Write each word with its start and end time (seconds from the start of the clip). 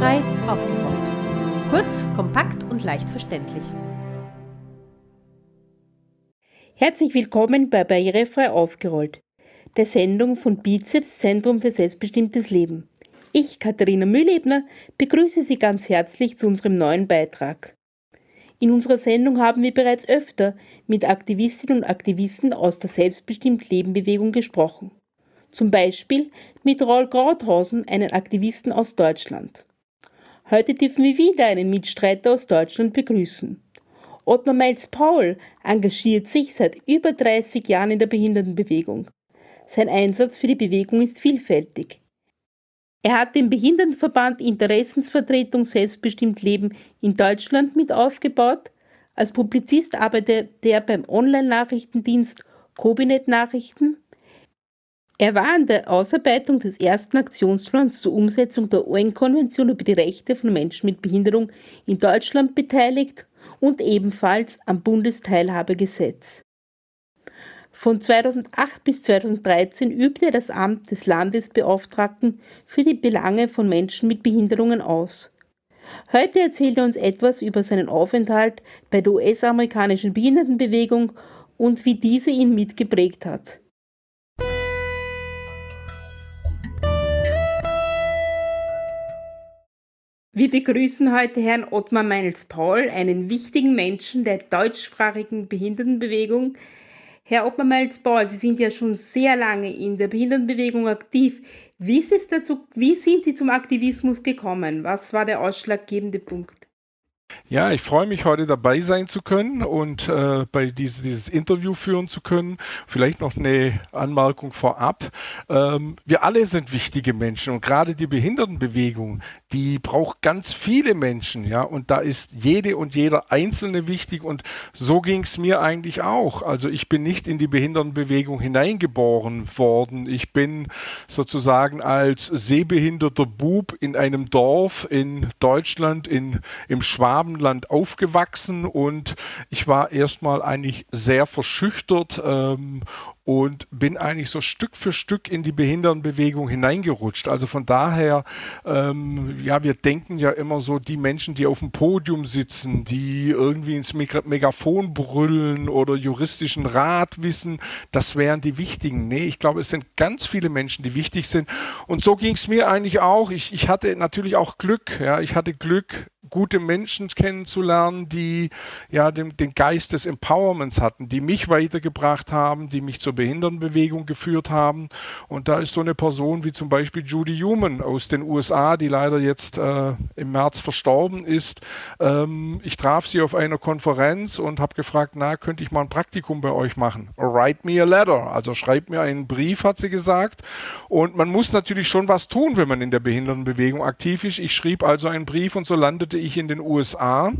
Barrierefrei 0.00 0.50
aufgeräumt. 0.50 1.70
Kurz, 1.70 2.06
kompakt 2.16 2.64
und 2.64 2.82
leicht 2.84 3.10
verständlich. 3.10 3.64
Herzlich 6.74 7.12
willkommen 7.12 7.68
bei 7.68 7.84
Barrierefrei 7.84 8.50
aufgerollt, 8.50 9.20
der 9.76 9.84
Sendung 9.84 10.36
von 10.36 10.56
Bizeps 10.56 11.18
Zentrum 11.18 11.60
für 11.60 11.70
selbstbestimmtes 11.70 12.48
Leben. 12.48 12.88
Ich, 13.32 13.58
Katharina 13.58 14.06
Mühlebner, 14.06 14.64
begrüße 14.96 15.44
Sie 15.44 15.58
ganz 15.58 15.90
herzlich 15.90 16.38
zu 16.38 16.46
unserem 16.46 16.76
neuen 16.76 17.06
Beitrag. 17.06 17.74
In 18.58 18.70
unserer 18.70 18.96
Sendung 18.96 19.38
haben 19.38 19.62
wir 19.62 19.74
bereits 19.74 20.08
öfter 20.08 20.56
mit 20.86 21.06
Aktivistinnen 21.06 21.82
und 21.82 21.84
Aktivisten 21.84 22.54
aus 22.54 22.78
der 22.78 22.88
Selbstbestimmt 22.88 23.68
Leben 23.68 23.92
Bewegung 23.92 24.32
gesprochen. 24.32 24.92
Zum 25.52 25.70
Beispiel 25.70 26.30
mit 26.64 26.80
Raul 26.80 27.10
Krauthausen, 27.10 27.86
einen 27.86 28.12
Aktivisten 28.12 28.72
aus 28.72 28.96
Deutschland. 28.96 29.66
Heute 30.50 30.74
dürfen 30.74 31.04
wir 31.04 31.16
wieder 31.16 31.46
einen 31.46 31.70
Mitstreiter 31.70 32.32
aus 32.32 32.48
Deutschland 32.48 32.92
begrüßen. 32.92 33.62
Ottmar 34.24 34.54
Meils-Paul 34.54 35.38
engagiert 35.62 36.26
sich 36.26 36.54
seit 36.54 36.76
über 36.88 37.12
30 37.12 37.68
Jahren 37.68 37.92
in 37.92 38.00
der 38.00 38.08
Behindertenbewegung. 38.08 39.06
Sein 39.68 39.88
Einsatz 39.88 40.38
für 40.38 40.48
die 40.48 40.56
Bewegung 40.56 41.02
ist 41.02 41.20
vielfältig. 41.20 42.00
Er 43.04 43.20
hat 43.20 43.36
den 43.36 43.48
Behindertenverband 43.48 44.40
Interessensvertretung 44.40 45.64
Selbstbestimmt 45.64 46.42
Leben 46.42 46.76
in 47.00 47.16
Deutschland 47.16 47.76
mit 47.76 47.92
aufgebaut. 47.92 48.72
Als 49.14 49.30
Publizist 49.30 49.94
arbeitet 49.94 50.66
er 50.66 50.80
beim 50.80 51.04
Online-Nachrichtendienst 51.08 52.42
Kobinet 52.76 53.28
Nachrichten 53.28 53.98
er 55.20 55.34
war 55.34 55.54
an 55.54 55.66
der 55.66 55.90
Ausarbeitung 55.90 56.60
des 56.60 56.80
ersten 56.80 57.18
Aktionsplans 57.18 58.00
zur 58.00 58.14
Umsetzung 58.14 58.70
der 58.70 58.88
UN-Konvention 58.88 59.68
über 59.68 59.84
die 59.84 59.92
Rechte 59.92 60.34
von 60.34 60.50
Menschen 60.50 60.86
mit 60.86 61.02
Behinderung 61.02 61.52
in 61.84 61.98
Deutschland 61.98 62.54
beteiligt 62.54 63.26
und 63.60 63.82
ebenfalls 63.82 64.58
am 64.64 64.80
Bundesteilhabegesetz. 64.80 66.40
Von 67.70 68.00
2008 68.00 68.82
bis 68.82 69.02
2013 69.02 69.90
übte 69.90 70.24
er 70.24 70.30
das 70.30 70.48
Amt 70.48 70.90
des 70.90 71.04
Landesbeauftragten 71.04 72.40
für 72.64 72.82
die 72.82 72.94
Belange 72.94 73.48
von 73.48 73.68
Menschen 73.68 74.08
mit 74.08 74.22
Behinderungen 74.22 74.80
aus. 74.80 75.30
Heute 76.14 76.40
erzählt 76.40 76.78
er 76.78 76.84
uns 76.84 76.96
etwas 76.96 77.42
über 77.42 77.62
seinen 77.62 77.90
Aufenthalt 77.90 78.62
bei 78.88 79.02
der 79.02 79.12
US-amerikanischen 79.12 80.14
Behindertenbewegung 80.14 81.12
und 81.58 81.84
wie 81.84 81.96
diese 81.96 82.30
ihn 82.30 82.54
mitgeprägt 82.54 83.26
hat. 83.26 83.60
Wir 90.40 90.48
begrüßen 90.48 91.14
heute 91.14 91.38
Herrn 91.42 91.66
Ottmar 91.70 92.02
Meinels-Paul, 92.02 92.88
einen 92.88 93.28
wichtigen 93.28 93.74
Menschen 93.74 94.24
der 94.24 94.38
deutschsprachigen 94.38 95.48
Behindertenbewegung. 95.48 96.56
Herr 97.24 97.46
Ottmar 97.46 97.66
Meinels-Paul, 97.66 98.26
Sie 98.26 98.38
sind 98.38 98.58
ja 98.58 98.70
schon 98.70 98.94
sehr 98.94 99.36
lange 99.36 99.70
in 99.70 99.98
der 99.98 100.08
Behindertenbewegung 100.08 100.88
aktiv. 100.88 101.42
Wie, 101.76 101.98
ist 101.98 102.10
es 102.10 102.26
dazu, 102.26 102.66
wie 102.74 102.94
sind 102.94 103.24
Sie 103.24 103.34
zum 103.34 103.50
Aktivismus 103.50 104.22
gekommen? 104.22 104.82
Was 104.82 105.12
war 105.12 105.26
der 105.26 105.42
ausschlaggebende 105.42 106.20
Punkt? 106.20 106.59
Ja, 107.48 107.72
ich 107.72 107.80
freue 107.80 108.06
mich, 108.06 108.24
heute 108.24 108.46
dabei 108.46 108.80
sein 108.80 109.06
zu 109.06 109.22
können 109.22 109.62
und 109.62 110.08
äh, 110.08 110.46
bei 110.52 110.66
dieses, 110.66 111.02
dieses 111.02 111.28
Interview 111.28 111.74
führen 111.74 112.08
zu 112.08 112.20
können. 112.20 112.58
Vielleicht 112.86 113.20
noch 113.20 113.36
eine 113.36 113.80
Anmerkung 113.92 114.52
vorab. 114.52 115.10
Ähm, 115.48 115.96
wir 116.04 116.22
alle 116.22 116.46
sind 116.46 116.72
wichtige 116.72 117.12
Menschen 117.12 117.54
und 117.54 117.60
gerade 117.60 117.94
die 117.94 118.06
Behindertenbewegung, 118.06 119.20
die 119.52 119.78
braucht 119.78 120.22
ganz 120.22 120.52
viele 120.52 120.94
Menschen, 120.94 121.44
ja, 121.44 121.62
und 121.62 121.90
da 121.90 121.98
ist 121.98 122.32
jede 122.32 122.76
und 122.76 122.94
jeder 122.94 123.32
Einzelne 123.32 123.88
wichtig 123.88 124.22
und 124.22 124.42
so 124.72 125.00
ging 125.00 125.22
es 125.22 125.38
mir 125.38 125.60
eigentlich 125.60 126.02
auch. 126.02 126.42
Also 126.42 126.68
ich 126.68 126.88
bin 126.88 127.02
nicht 127.02 127.26
in 127.26 127.38
die 127.38 127.48
Behindertenbewegung 127.48 128.40
hineingeboren 128.40 129.48
worden. 129.56 130.08
Ich 130.08 130.32
bin 130.32 130.68
sozusagen 131.08 131.82
als 131.82 132.26
sehbehinderter 132.26 133.26
Bub 133.26 133.76
in 133.80 133.96
einem 133.96 134.30
Dorf 134.30 134.86
in 134.90 135.28
Deutschland, 135.40 136.06
in, 136.06 136.40
im 136.68 136.82
Schwabenland 137.20 137.70
aufgewachsen 137.70 138.64
und 138.64 139.14
ich 139.50 139.66
war 139.68 139.92
erstmal 139.92 140.42
eigentlich 140.42 140.86
sehr 140.90 141.26
verschüchtert 141.26 142.20
ähm, 142.24 142.82
und 143.24 143.68
bin 143.70 143.96
eigentlich 143.96 144.30
so 144.30 144.40
Stück 144.40 144.74
für 144.74 144.90
Stück 144.90 145.30
in 145.30 145.42
die 145.42 145.52
Behindertenbewegung 145.52 146.48
hineingerutscht. 146.48 147.28
Also 147.28 147.46
von 147.46 147.66
daher, 147.66 148.24
ähm, 148.64 149.38
ja, 149.44 149.62
wir 149.62 149.74
denken 149.74 150.18
ja 150.18 150.30
immer 150.30 150.60
so, 150.60 150.78
die 150.78 150.96
Menschen, 150.96 151.34
die 151.34 151.46
auf 151.46 151.60
dem 151.60 151.70
Podium 151.70 152.24
sitzen, 152.24 152.84
die 152.84 153.28
irgendwie 153.28 153.76
ins 153.76 153.92
Megafon 153.92 154.94
brüllen 154.94 155.68
oder 155.68 155.94
juristischen 155.94 156.66
Rat 156.66 157.22
wissen, 157.22 157.60
das 157.92 158.16
wären 158.16 158.40
die 158.40 158.56
Wichtigen. 158.56 159.06
Nee, 159.06 159.26
ich 159.26 159.38
glaube, 159.38 159.60
es 159.60 159.68
sind 159.68 159.96
ganz 159.96 160.26
viele 160.26 160.48
Menschen, 160.48 160.82
die 160.82 160.94
wichtig 160.94 161.28
sind. 161.28 161.48
Und 161.86 162.02
so 162.02 162.16
ging 162.16 162.34
es 162.34 162.48
mir 162.48 162.68
eigentlich 162.68 163.00
auch. 163.00 163.30
Ich, 163.30 163.52
ich 163.52 163.68
hatte 163.68 163.94
natürlich 163.94 164.34
auch 164.36 164.58
Glück. 164.58 164.98
Ja, 164.98 165.20
ich 165.20 165.36
hatte 165.36 165.54
Glück, 165.54 166.10
gute 166.30 166.58
Menschen 166.58 167.08
kennenzulernen, 167.08 168.08
die 168.08 168.50
ja 168.90 169.10
den, 169.10 169.36
den 169.36 169.54
Geist 169.54 169.92
des 169.92 170.06
Empowerments 170.06 170.80
hatten, 170.80 171.08
die 171.08 171.20
mich 171.20 171.48
weitergebracht 171.48 172.32
haben, 172.32 172.68
die 172.68 172.80
mich 172.80 173.00
zur 173.00 173.12
Behindertenbewegung 173.12 174.06
geführt 174.06 174.50
haben. 174.50 174.88
Und 175.28 175.48
da 175.48 175.58
ist 175.58 175.74
so 175.74 175.80
eine 175.80 175.94
Person 175.94 176.44
wie 176.44 176.52
zum 176.52 176.68
Beispiel 176.68 177.04
Judy 177.04 177.38
Human 177.40 177.82
aus 177.82 178.08
den 178.08 178.22
USA, 178.22 178.76
die 178.76 178.88
leider 178.88 179.18
jetzt 179.18 179.58
äh, 179.58 179.94
im 180.16 180.32
März 180.32 180.60
verstorben 180.60 181.24
ist. 181.24 181.60
Ähm, 181.98 182.60
ich 182.62 182.76
traf 182.76 183.06
sie 183.06 183.20
auf 183.20 183.34
einer 183.34 183.58
Konferenz 183.58 184.38
und 184.38 184.60
habe 184.60 184.74
gefragt, 184.74 185.14
na, 185.16 185.36
könnte 185.36 185.62
ich 185.64 185.70
mal 185.70 185.82
ein 185.82 185.88
Praktikum 185.88 186.40
bei 186.40 186.52
euch 186.52 186.76
machen? 186.76 187.08
Write 187.16 187.60
me 187.64 187.80
a 187.80 187.84
letter. 187.84 188.32
Also 188.32 188.54
schreibt 188.54 188.90
mir 188.90 189.00
einen 189.00 189.26
Brief, 189.26 189.64
hat 189.64 189.78
sie 189.78 189.90
gesagt. 189.90 190.42
Und 190.88 191.16
man 191.16 191.28
muss 191.28 191.52
natürlich 191.52 191.88
schon 191.88 192.08
was 192.08 192.28
tun, 192.28 192.56
wenn 192.56 192.68
man 192.68 192.80
in 192.80 192.90
der 192.90 193.00
Behindertenbewegung 193.00 193.82
aktiv 193.82 194.24
ist. 194.24 194.38
Ich 194.38 194.54
schrieb 194.54 194.82
also 194.82 195.08
einen 195.08 195.26
Brief 195.26 195.56
und 195.56 195.66
so 195.66 195.74
landete 195.74 196.18
ich 196.20 196.38
in 196.38 196.48
den 196.48 196.60
USA, 196.60 197.32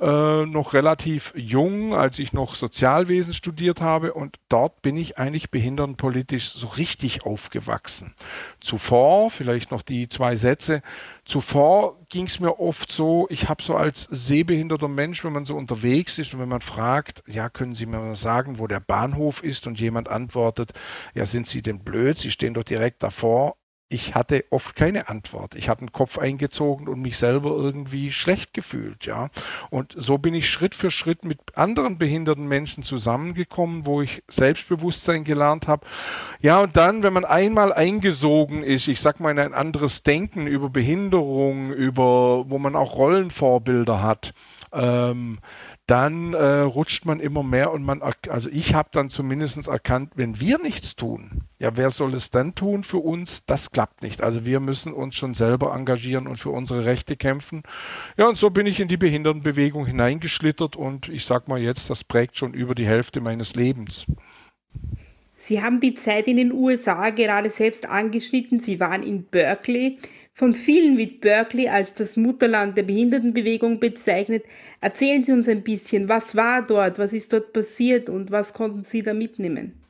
äh, 0.00 0.46
noch 0.46 0.72
relativ 0.72 1.32
jung, 1.36 1.94
als 1.94 2.18
ich 2.18 2.32
noch 2.32 2.54
Sozialwesen 2.54 3.34
studiert 3.34 3.80
habe. 3.80 4.14
Und 4.14 4.36
dort 4.48 4.82
bin 4.82 4.96
ich 4.96 5.18
eigentlich 5.18 5.50
behindertenpolitisch 5.50 6.50
so 6.50 6.68
richtig 6.68 7.24
aufgewachsen. 7.24 8.14
Zuvor, 8.60 9.30
vielleicht 9.30 9.70
noch 9.70 9.82
die 9.82 10.08
zwei 10.08 10.36
Sätze, 10.36 10.82
zuvor 11.24 11.96
ging 12.08 12.26
es 12.26 12.40
mir 12.40 12.58
oft 12.58 12.90
so, 12.90 13.26
ich 13.30 13.48
habe 13.48 13.62
so 13.62 13.76
als 13.76 14.08
sehbehinderter 14.10 14.88
Mensch, 14.88 15.24
wenn 15.24 15.32
man 15.32 15.44
so 15.44 15.56
unterwegs 15.56 16.18
ist 16.18 16.34
und 16.34 16.40
wenn 16.40 16.48
man 16.48 16.60
fragt, 16.60 17.22
ja, 17.26 17.48
können 17.48 17.74
Sie 17.74 17.86
mir 17.86 18.00
mal 18.00 18.14
sagen, 18.14 18.58
wo 18.58 18.66
der 18.66 18.80
Bahnhof 18.80 19.42
ist 19.44 19.66
und 19.66 19.78
jemand 19.78 20.08
antwortet, 20.08 20.72
ja, 21.14 21.24
sind 21.24 21.46
Sie 21.46 21.62
denn 21.62 21.80
blöd, 21.80 22.18
Sie 22.18 22.30
stehen 22.30 22.54
doch 22.54 22.64
direkt 22.64 23.02
davor, 23.02 23.56
ich 23.90 24.14
hatte 24.14 24.44
oft 24.50 24.76
keine 24.76 25.08
Antwort. 25.08 25.56
Ich 25.56 25.68
hatte 25.68 25.84
den 25.84 25.92
Kopf 25.92 26.16
eingezogen 26.16 26.86
und 26.86 27.02
mich 27.02 27.18
selber 27.18 27.50
irgendwie 27.50 28.12
schlecht 28.12 28.54
gefühlt, 28.54 29.04
ja. 29.04 29.30
Und 29.68 29.94
so 29.96 30.16
bin 30.16 30.32
ich 30.32 30.48
Schritt 30.48 30.76
für 30.76 30.92
Schritt 30.92 31.24
mit 31.24 31.40
anderen 31.56 31.98
behinderten 31.98 32.46
Menschen 32.46 32.84
zusammengekommen, 32.84 33.86
wo 33.86 34.00
ich 34.00 34.22
Selbstbewusstsein 34.28 35.24
gelernt 35.24 35.66
habe. 35.66 35.84
Ja, 36.40 36.60
und 36.60 36.76
dann, 36.76 37.02
wenn 37.02 37.12
man 37.12 37.24
einmal 37.24 37.72
eingesogen 37.72 38.62
ist, 38.62 38.86
ich 38.86 39.00
sag 39.00 39.18
mal 39.18 39.32
in 39.32 39.40
ein 39.40 39.54
anderes 39.54 40.04
Denken 40.04 40.46
über 40.46 40.70
Behinderung, 40.70 41.72
über, 41.72 42.48
wo 42.48 42.58
man 42.58 42.76
auch 42.76 42.94
Rollenvorbilder 42.94 44.00
hat, 44.00 44.34
ähm, 44.72 45.40
dann 45.90 46.34
äh, 46.34 46.60
rutscht 46.60 47.04
man 47.04 47.18
immer 47.18 47.42
mehr 47.42 47.72
und 47.72 47.82
man, 47.82 48.00
also 48.28 48.48
ich 48.48 48.74
habe 48.74 48.90
dann 48.92 49.10
zumindest 49.10 49.66
erkannt, 49.66 50.12
wenn 50.14 50.38
wir 50.38 50.58
nichts 50.58 50.94
tun, 50.94 51.42
ja, 51.58 51.76
wer 51.76 51.90
soll 51.90 52.14
es 52.14 52.30
dann 52.30 52.54
tun 52.54 52.84
für 52.84 52.98
uns? 52.98 53.44
Das 53.44 53.72
klappt 53.72 54.02
nicht. 54.02 54.22
Also 54.22 54.44
wir 54.44 54.60
müssen 54.60 54.92
uns 54.92 55.16
schon 55.16 55.34
selber 55.34 55.74
engagieren 55.74 56.28
und 56.28 56.36
für 56.36 56.50
unsere 56.50 56.84
Rechte 56.84 57.16
kämpfen. 57.16 57.64
Ja, 58.16 58.28
und 58.28 58.36
so 58.36 58.50
bin 58.50 58.66
ich 58.66 58.78
in 58.78 58.86
die 58.86 58.96
Behindertenbewegung 58.96 59.84
hineingeschlittert 59.84 60.76
und 60.76 61.08
ich 61.08 61.24
sag 61.24 61.48
mal 61.48 61.60
jetzt, 61.60 61.90
das 61.90 62.04
prägt 62.04 62.36
schon 62.36 62.54
über 62.54 62.76
die 62.76 62.86
Hälfte 62.86 63.20
meines 63.20 63.56
Lebens. 63.56 64.06
Sie 65.34 65.60
haben 65.60 65.80
die 65.80 65.94
Zeit 65.94 66.28
in 66.28 66.36
den 66.36 66.52
USA 66.52 67.10
gerade 67.10 67.50
selbst 67.50 67.88
angeschnitten. 67.88 68.60
Sie 68.60 68.78
waren 68.78 69.02
in 69.02 69.24
Berkeley. 69.24 69.98
Von 70.32 70.54
vielen 70.54 70.96
wird 70.96 71.20
Berkeley 71.20 71.68
als 71.68 71.94
das 71.94 72.16
Mutterland 72.16 72.76
der 72.76 72.84
Behindertenbewegung 72.84 73.80
bezeichnet. 73.80 74.44
Erzählen 74.80 75.22
Sie 75.24 75.32
uns 75.32 75.48
ein 75.48 75.62
bisschen, 75.62 76.08
was 76.08 76.34
war 76.34 76.62
dort, 76.62 76.98
was 76.98 77.12
ist 77.12 77.32
dort 77.32 77.52
passiert 77.52 78.08
und 78.08 78.30
was 78.30 78.54
konnten 78.54 78.84
Sie 78.84 79.02
da 79.02 79.12
mitnehmen? 79.12 79.80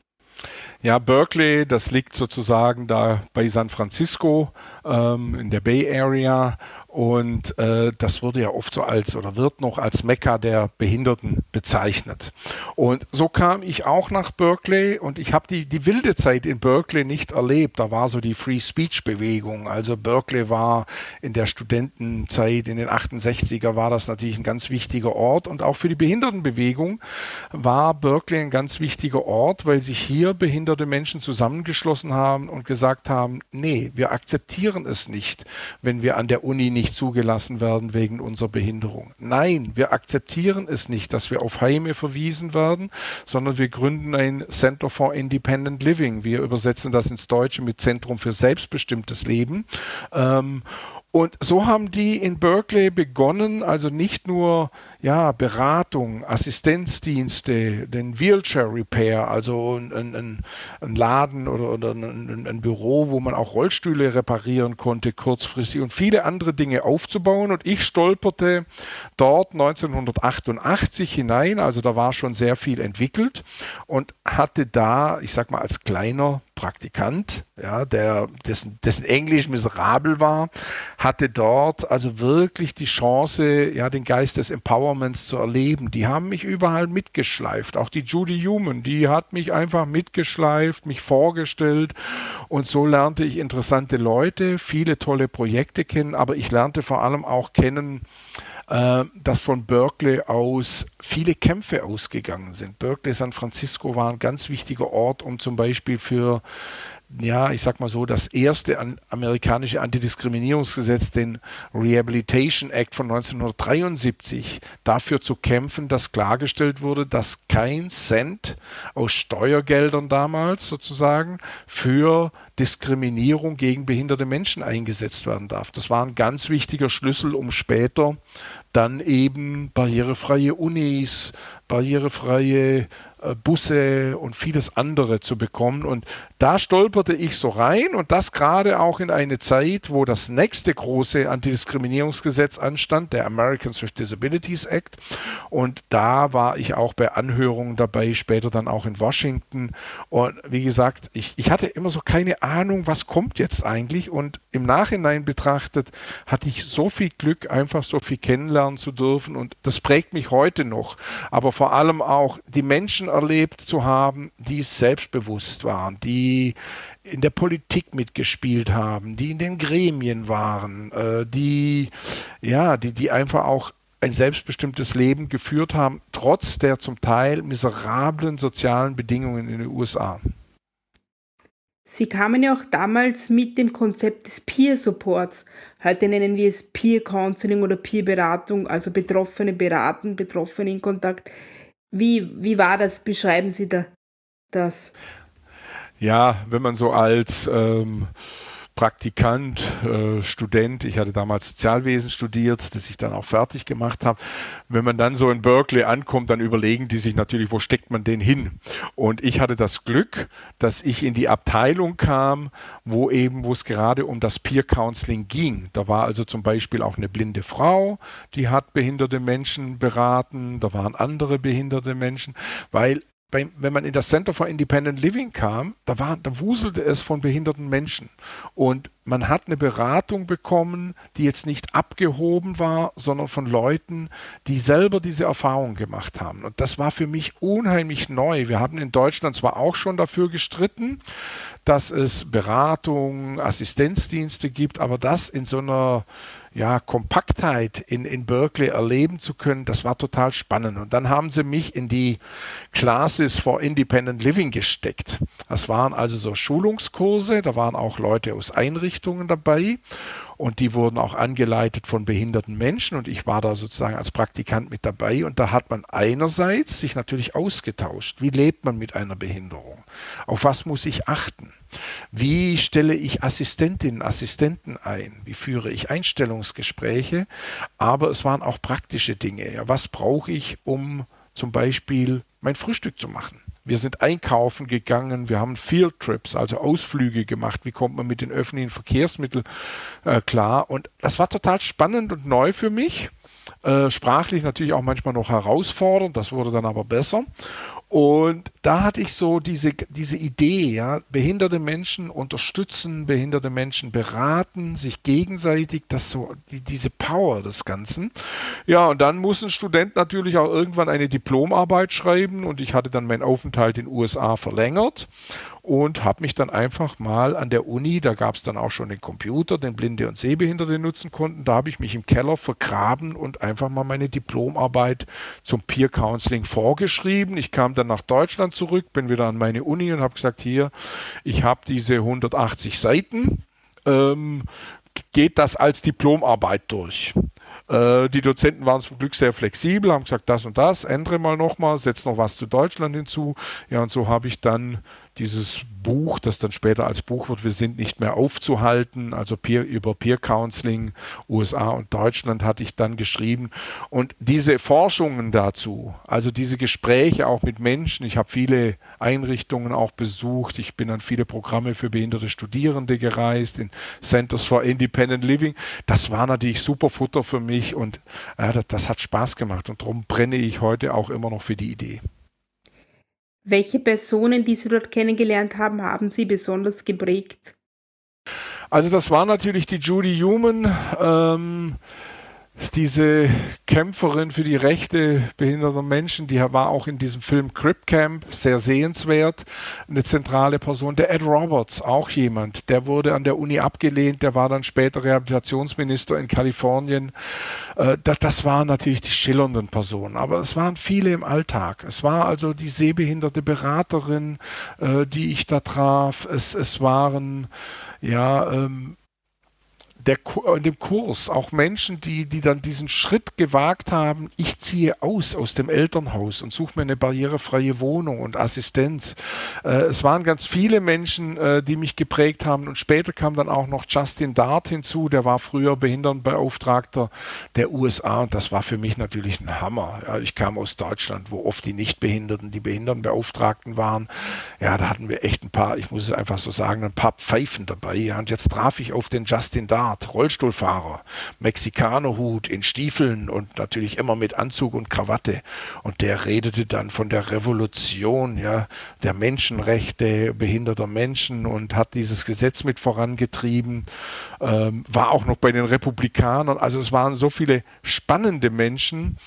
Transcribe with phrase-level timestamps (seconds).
[0.82, 4.50] Ja, Berkeley, das liegt sozusagen da bei San Francisco
[4.82, 6.56] ähm, in der Bay Area
[6.90, 11.44] und äh, das wurde ja oft so als oder wird noch als Mekka der Behinderten
[11.52, 12.32] bezeichnet.
[12.74, 16.58] Und so kam ich auch nach Berkeley und ich habe die, die wilde Zeit in
[16.58, 17.78] Berkeley nicht erlebt.
[17.78, 19.68] Da war so die Free Speech Bewegung.
[19.68, 20.86] Also Berkeley war
[21.22, 25.74] in der Studentenzeit in den 68er war das natürlich ein ganz wichtiger Ort und auch
[25.74, 27.00] für die Behindertenbewegung
[27.52, 33.08] war Berkeley ein ganz wichtiger Ort, weil sich hier behinderte Menschen zusammengeschlossen haben und gesagt
[33.08, 35.44] haben, nee, wir akzeptieren es nicht,
[35.82, 39.12] wenn wir an der Uni nicht nicht zugelassen werden wegen unserer Behinderung.
[39.18, 42.90] Nein, wir akzeptieren es nicht, dass wir auf Heime verwiesen werden,
[43.26, 46.24] sondern wir gründen ein Center for Independent Living.
[46.24, 49.66] Wir übersetzen das ins Deutsche mit Zentrum für selbstbestimmtes Leben.
[50.10, 50.62] Ähm,
[51.12, 54.70] und so haben die in Berkeley begonnen, also nicht nur
[55.00, 60.44] ja, Beratung, Assistenzdienste, den Wheelchair Repair, also ein, ein,
[60.80, 65.92] ein Laden oder, oder ein, ein, Büro, wo man auch Rollstühle reparieren konnte kurzfristig und
[65.92, 67.50] viele andere Dinge aufzubauen.
[67.50, 68.66] Und ich stolperte
[69.16, 73.42] dort 1988 hinein, also da war schon sehr viel entwickelt
[73.86, 80.20] und hatte da, ich sag mal, als kleiner Praktikant, ja, der, dessen, dessen Englisch miserabel
[80.20, 80.50] war,
[80.98, 85.90] hatte dort also wirklich die Chance, ja, den Geist des Empowerments zu erleben.
[85.90, 87.78] Die haben mich überall mitgeschleift.
[87.78, 91.94] Auch die Judy Human, die hat mich einfach mitgeschleift, mich vorgestellt.
[92.48, 97.24] Und so lernte ich interessante Leute, viele tolle Projekte kennen, aber ich lernte vor allem
[97.24, 98.02] auch kennen,
[98.70, 102.78] äh, dass von Berkeley aus viele Kämpfe ausgegangen sind.
[102.78, 106.40] Berkeley, San Francisco war ein ganz wichtiger Ort, um zum Beispiel für
[107.18, 111.38] ja, ich sag mal so, das erste an, amerikanische Antidiskriminierungsgesetz, den
[111.74, 118.56] Rehabilitation Act von 1973, dafür zu kämpfen, dass klargestellt wurde, dass kein Cent
[118.94, 125.72] aus Steuergeldern damals sozusagen für Diskriminierung gegen behinderte Menschen eingesetzt werden darf.
[125.72, 128.18] Das war ein ganz wichtiger Schlüssel, um später
[128.72, 131.32] dann eben barrierefreie Unis,
[131.68, 132.88] barrierefreie
[133.22, 135.84] äh, Busse und vieles andere zu bekommen.
[135.84, 136.04] Und
[136.40, 140.72] da stolperte ich so rein und das gerade auch in eine Zeit, wo das nächste
[140.72, 144.96] große Antidiskriminierungsgesetz anstand, der Americans with Disabilities Act.
[145.50, 149.72] Und da war ich auch bei Anhörungen dabei, später dann auch in Washington.
[150.08, 154.08] Und wie gesagt, ich, ich hatte immer so keine Ahnung, was kommt jetzt eigentlich.
[154.08, 155.90] Und im Nachhinein betrachtet
[156.24, 159.36] hatte ich so viel Glück, einfach so viel kennenlernen zu dürfen.
[159.36, 160.96] Und das prägt mich heute noch.
[161.30, 166.29] Aber vor allem auch die Menschen erlebt zu haben, die selbstbewusst waren, die
[167.02, 171.90] in der Politik mitgespielt haben, die in den Gremien waren, äh, die
[172.40, 178.38] ja, die, die einfach auch ein selbstbestimmtes Leben geführt haben, trotz der zum Teil miserablen
[178.38, 180.20] sozialen Bedingungen in den USA.
[181.92, 185.44] Sie kamen ja auch damals mit dem Konzept des Peer Supports.
[185.82, 191.30] Heute nennen wir es Peer Counseling oder Peer Beratung, also Betroffene beraten, Betroffene in Kontakt.
[191.90, 193.00] Wie, wie war das?
[193.00, 193.86] Beschreiben Sie da
[194.52, 194.92] das?
[196.00, 198.08] Ja, wenn man so als ähm,
[198.74, 204.18] Praktikant, äh, Student, ich hatte damals Sozialwesen studiert, das ich dann auch fertig gemacht habe.
[204.70, 208.02] Wenn man dann so in Berkeley ankommt, dann überlegen die sich natürlich, wo steckt man
[208.02, 208.52] den hin?
[208.94, 212.48] Und ich hatte das Glück, dass ich in die Abteilung kam,
[212.86, 215.68] wo eben, wo es gerade um das Peer Counseling ging.
[215.74, 217.98] Da war also zum Beispiel auch eine blinde Frau,
[218.34, 222.34] die hat behinderte Menschen beraten, da waren andere behinderte Menschen,
[222.72, 227.00] weil wenn man in das Center for Independent Living kam, da, war, da wuselte es
[227.00, 228.08] von behinderten Menschen.
[228.54, 234.08] Und man hat eine Beratung bekommen, die jetzt nicht abgehoben war, sondern von Leuten,
[234.46, 236.44] die selber diese Erfahrung gemacht haben.
[236.44, 238.48] Und das war für mich unheimlich neu.
[238.48, 240.98] Wir haben in Deutschland zwar auch schon dafür gestritten,
[241.64, 246.04] dass es Beratung, Assistenzdienste gibt, aber das in so einer
[246.52, 250.78] ja, Kompaktheit in, in Berkeley erleben zu können, das war total spannend.
[250.78, 252.18] Und dann haben sie mich in die
[252.72, 255.20] Classes for Independent Living gesteckt.
[255.48, 259.78] Das waren also so Schulungskurse, da waren auch Leute aus Einrichtungen dabei
[260.36, 264.70] und die wurden auch angeleitet von behinderten Menschen und ich war da sozusagen als Praktikant
[264.70, 268.20] mit dabei und da hat man einerseits sich natürlich ausgetauscht.
[268.20, 269.84] Wie lebt man mit einer Behinderung?
[270.26, 271.52] Auf was muss ich achten?
[272.10, 275.20] Wie stelle ich Assistentinnen, Assistenten ein?
[275.24, 277.26] Wie führe ich Einstellungsgespräche?
[277.78, 279.52] Aber es waren auch praktische Dinge.
[279.52, 283.40] Ja, was brauche ich, um zum Beispiel mein Frühstück zu machen?
[283.62, 287.60] Wir sind einkaufen gegangen, wir haben Field Trips, also Ausflüge gemacht.
[287.64, 289.44] Wie kommt man mit den öffentlichen Verkehrsmitteln
[290.04, 290.70] äh, klar?
[290.70, 293.10] Und das war total spannend und neu für mich.
[293.62, 297.24] Äh, sprachlich natürlich auch manchmal noch herausfordernd, das wurde dann aber besser.
[297.90, 304.76] Und da hatte ich so diese, diese Idee, ja, behinderte Menschen unterstützen, behinderte Menschen beraten,
[304.76, 308.12] sich gegenseitig, das so, die, diese Power des Ganzen.
[308.64, 312.90] Ja, und dann muss ein Student natürlich auch irgendwann eine Diplomarbeit schreiben und ich hatte
[312.90, 315.08] dann meinen Aufenthalt in den USA verlängert
[315.62, 318.88] und habe mich dann einfach mal an der Uni, da gab es dann auch schon
[318.88, 323.14] den Computer, den Blinde und Sehbehinderte nutzen konnten, da habe ich mich im Keller vergraben
[323.14, 325.06] und einfach mal meine Diplomarbeit
[325.42, 327.36] zum Peer Counseling vorgeschrieben.
[327.36, 330.70] Ich kam dann nach Deutschland zurück, bin wieder an meine Uni und habe gesagt, hier,
[331.24, 333.44] ich habe diese 180 Seiten.
[333.86, 334.42] Ähm,
[335.12, 337.14] geht das als Diplomarbeit durch.
[337.68, 341.36] Äh, die Dozenten waren zum Glück sehr flexibel, haben gesagt, das und das, ändere mal
[341.36, 343.34] nochmal, setz noch was zu Deutschland hinzu.
[343.68, 344.78] Ja, und so habe ich dann
[345.20, 349.64] dieses Buch, das dann später als Buch wird, wir sind nicht mehr aufzuhalten, also Peer,
[349.64, 350.92] über Peer Counseling,
[351.28, 353.50] USA und Deutschland hatte ich dann geschrieben.
[353.90, 359.90] Und diese Forschungen dazu, also diese Gespräche auch mit Menschen, ich habe viele Einrichtungen auch
[359.92, 365.54] besucht, ich bin an viele Programme für behinderte Studierende gereist, in Centers for Independent Living,
[365.86, 368.00] das war natürlich super Futter für mich und
[368.38, 371.56] äh, das, das hat Spaß gemacht und darum brenne ich heute auch immer noch für
[371.56, 372.00] die Idee.
[373.50, 377.56] Welche Personen, die Sie dort kennengelernt haben, haben Sie besonders geprägt?
[378.70, 380.72] Also das war natürlich die Judy Human.
[381.00, 381.76] Ähm,
[382.74, 383.28] diese
[383.66, 388.58] Kämpferin für die Rechte behinderter Menschen, die war auch in diesem Film Crip Camp sehr
[388.58, 389.44] sehenswert,
[389.88, 390.96] eine zentrale Person.
[390.96, 395.02] Der Ed Roberts, auch jemand, der wurde an der Uni abgelehnt, der war dann später
[395.02, 397.12] Rehabilitationsminister in Kalifornien.
[397.76, 401.84] Äh, das, waren natürlich die schillernden Personen, aber es waren viele im Alltag.
[401.86, 404.38] Es war also die sehbehinderte Beraterin,
[404.78, 406.26] äh, die ich da traf.
[406.30, 407.48] Es, es waren
[408.00, 408.96] ja ähm,
[410.06, 415.02] der, äh, dem Kurs auch Menschen, die, die dann diesen Schritt gewagt haben, ich ziehe
[415.02, 419.14] aus aus dem Elternhaus und suche mir eine barrierefreie Wohnung und Assistenz.
[419.64, 423.48] Äh, es waren ganz viele Menschen, äh, die mich geprägt haben und später kam dann
[423.48, 427.10] auch noch Justin Dart hinzu, der war früher Behindertenbeauftragter
[427.56, 430.00] der USA und das war für mich natürlich ein Hammer.
[430.06, 434.08] Ja, ich kam aus Deutschland, wo oft die Nichtbehinderten die Behindertenbeauftragten waren.
[434.60, 437.12] Ja, da hatten wir echt ein paar, ich muss es einfach so sagen, ein paar
[437.12, 437.94] Pfeifen dabei.
[437.96, 441.00] Ja, und jetzt traf ich auf den Justin Dart Bart, Rollstuhlfahrer,
[441.40, 445.42] Mexikanerhut in Stiefeln und natürlich immer mit Anzug und Krawatte.
[445.82, 448.68] Und der redete dann von der Revolution, ja,
[449.02, 453.86] der Menschenrechte behinderter Menschen und hat dieses Gesetz mit vorangetrieben,
[454.40, 456.58] ähm, war auch noch bei den Republikanern.
[456.58, 459.18] Also es waren so viele spannende Menschen,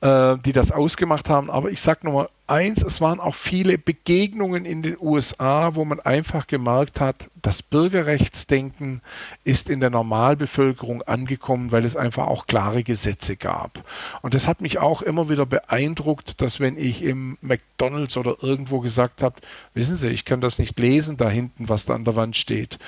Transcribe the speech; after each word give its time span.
äh, 0.00 0.36
die 0.38 0.52
das 0.52 0.72
ausgemacht 0.72 1.28
haben. 1.28 1.50
Aber 1.50 1.70
ich 1.70 1.80
sage 1.80 2.00
nochmal 2.02 2.28
eins, 2.50 2.82
es 2.82 3.00
waren 3.00 3.20
auch 3.20 3.34
viele 3.34 3.78
Begegnungen 3.78 4.64
in 4.64 4.82
den 4.82 4.96
USA, 5.00 5.74
wo 5.74 5.84
man 5.84 6.00
einfach 6.00 6.46
gemerkt 6.46 7.00
hat, 7.00 7.30
das 7.40 7.62
Bürgerrechtsdenken 7.62 9.00
ist 9.44 9.70
in 9.70 9.80
der 9.80 9.90
Normalbevölkerung 9.90 11.02
angekommen, 11.02 11.72
weil 11.72 11.84
es 11.84 11.96
einfach 11.96 12.26
auch 12.26 12.46
klare 12.46 12.82
Gesetze 12.82 13.36
gab. 13.36 13.84
Und 14.22 14.34
das 14.34 14.46
hat 14.46 14.60
mich 14.60 14.78
auch 14.78 15.02
immer 15.02 15.28
wieder 15.28 15.46
beeindruckt, 15.46 16.40
dass 16.42 16.60
wenn 16.60 16.76
ich 16.76 17.02
im 17.02 17.38
McDonald's 17.40 18.16
oder 18.16 18.36
irgendwo 18.42 18.80
gesagt 18.80 19.22
habe, 19.22 19.36
wissen 19.74 19.96
Sie, 19.96 20.08
ich 20.08 20.24
kann 20.24 20.40
das 20.40 20.58
nicht 20.58 20.78
lesen 20.78 21.16
da 21.16 21.30
hinten, 21.30 21.68
was 21.68 21.86
da 21.86 21.94
an 21.94 22.04
der 22.04 22.16
Wand 22.16 22.36
steht. 22.36 22.78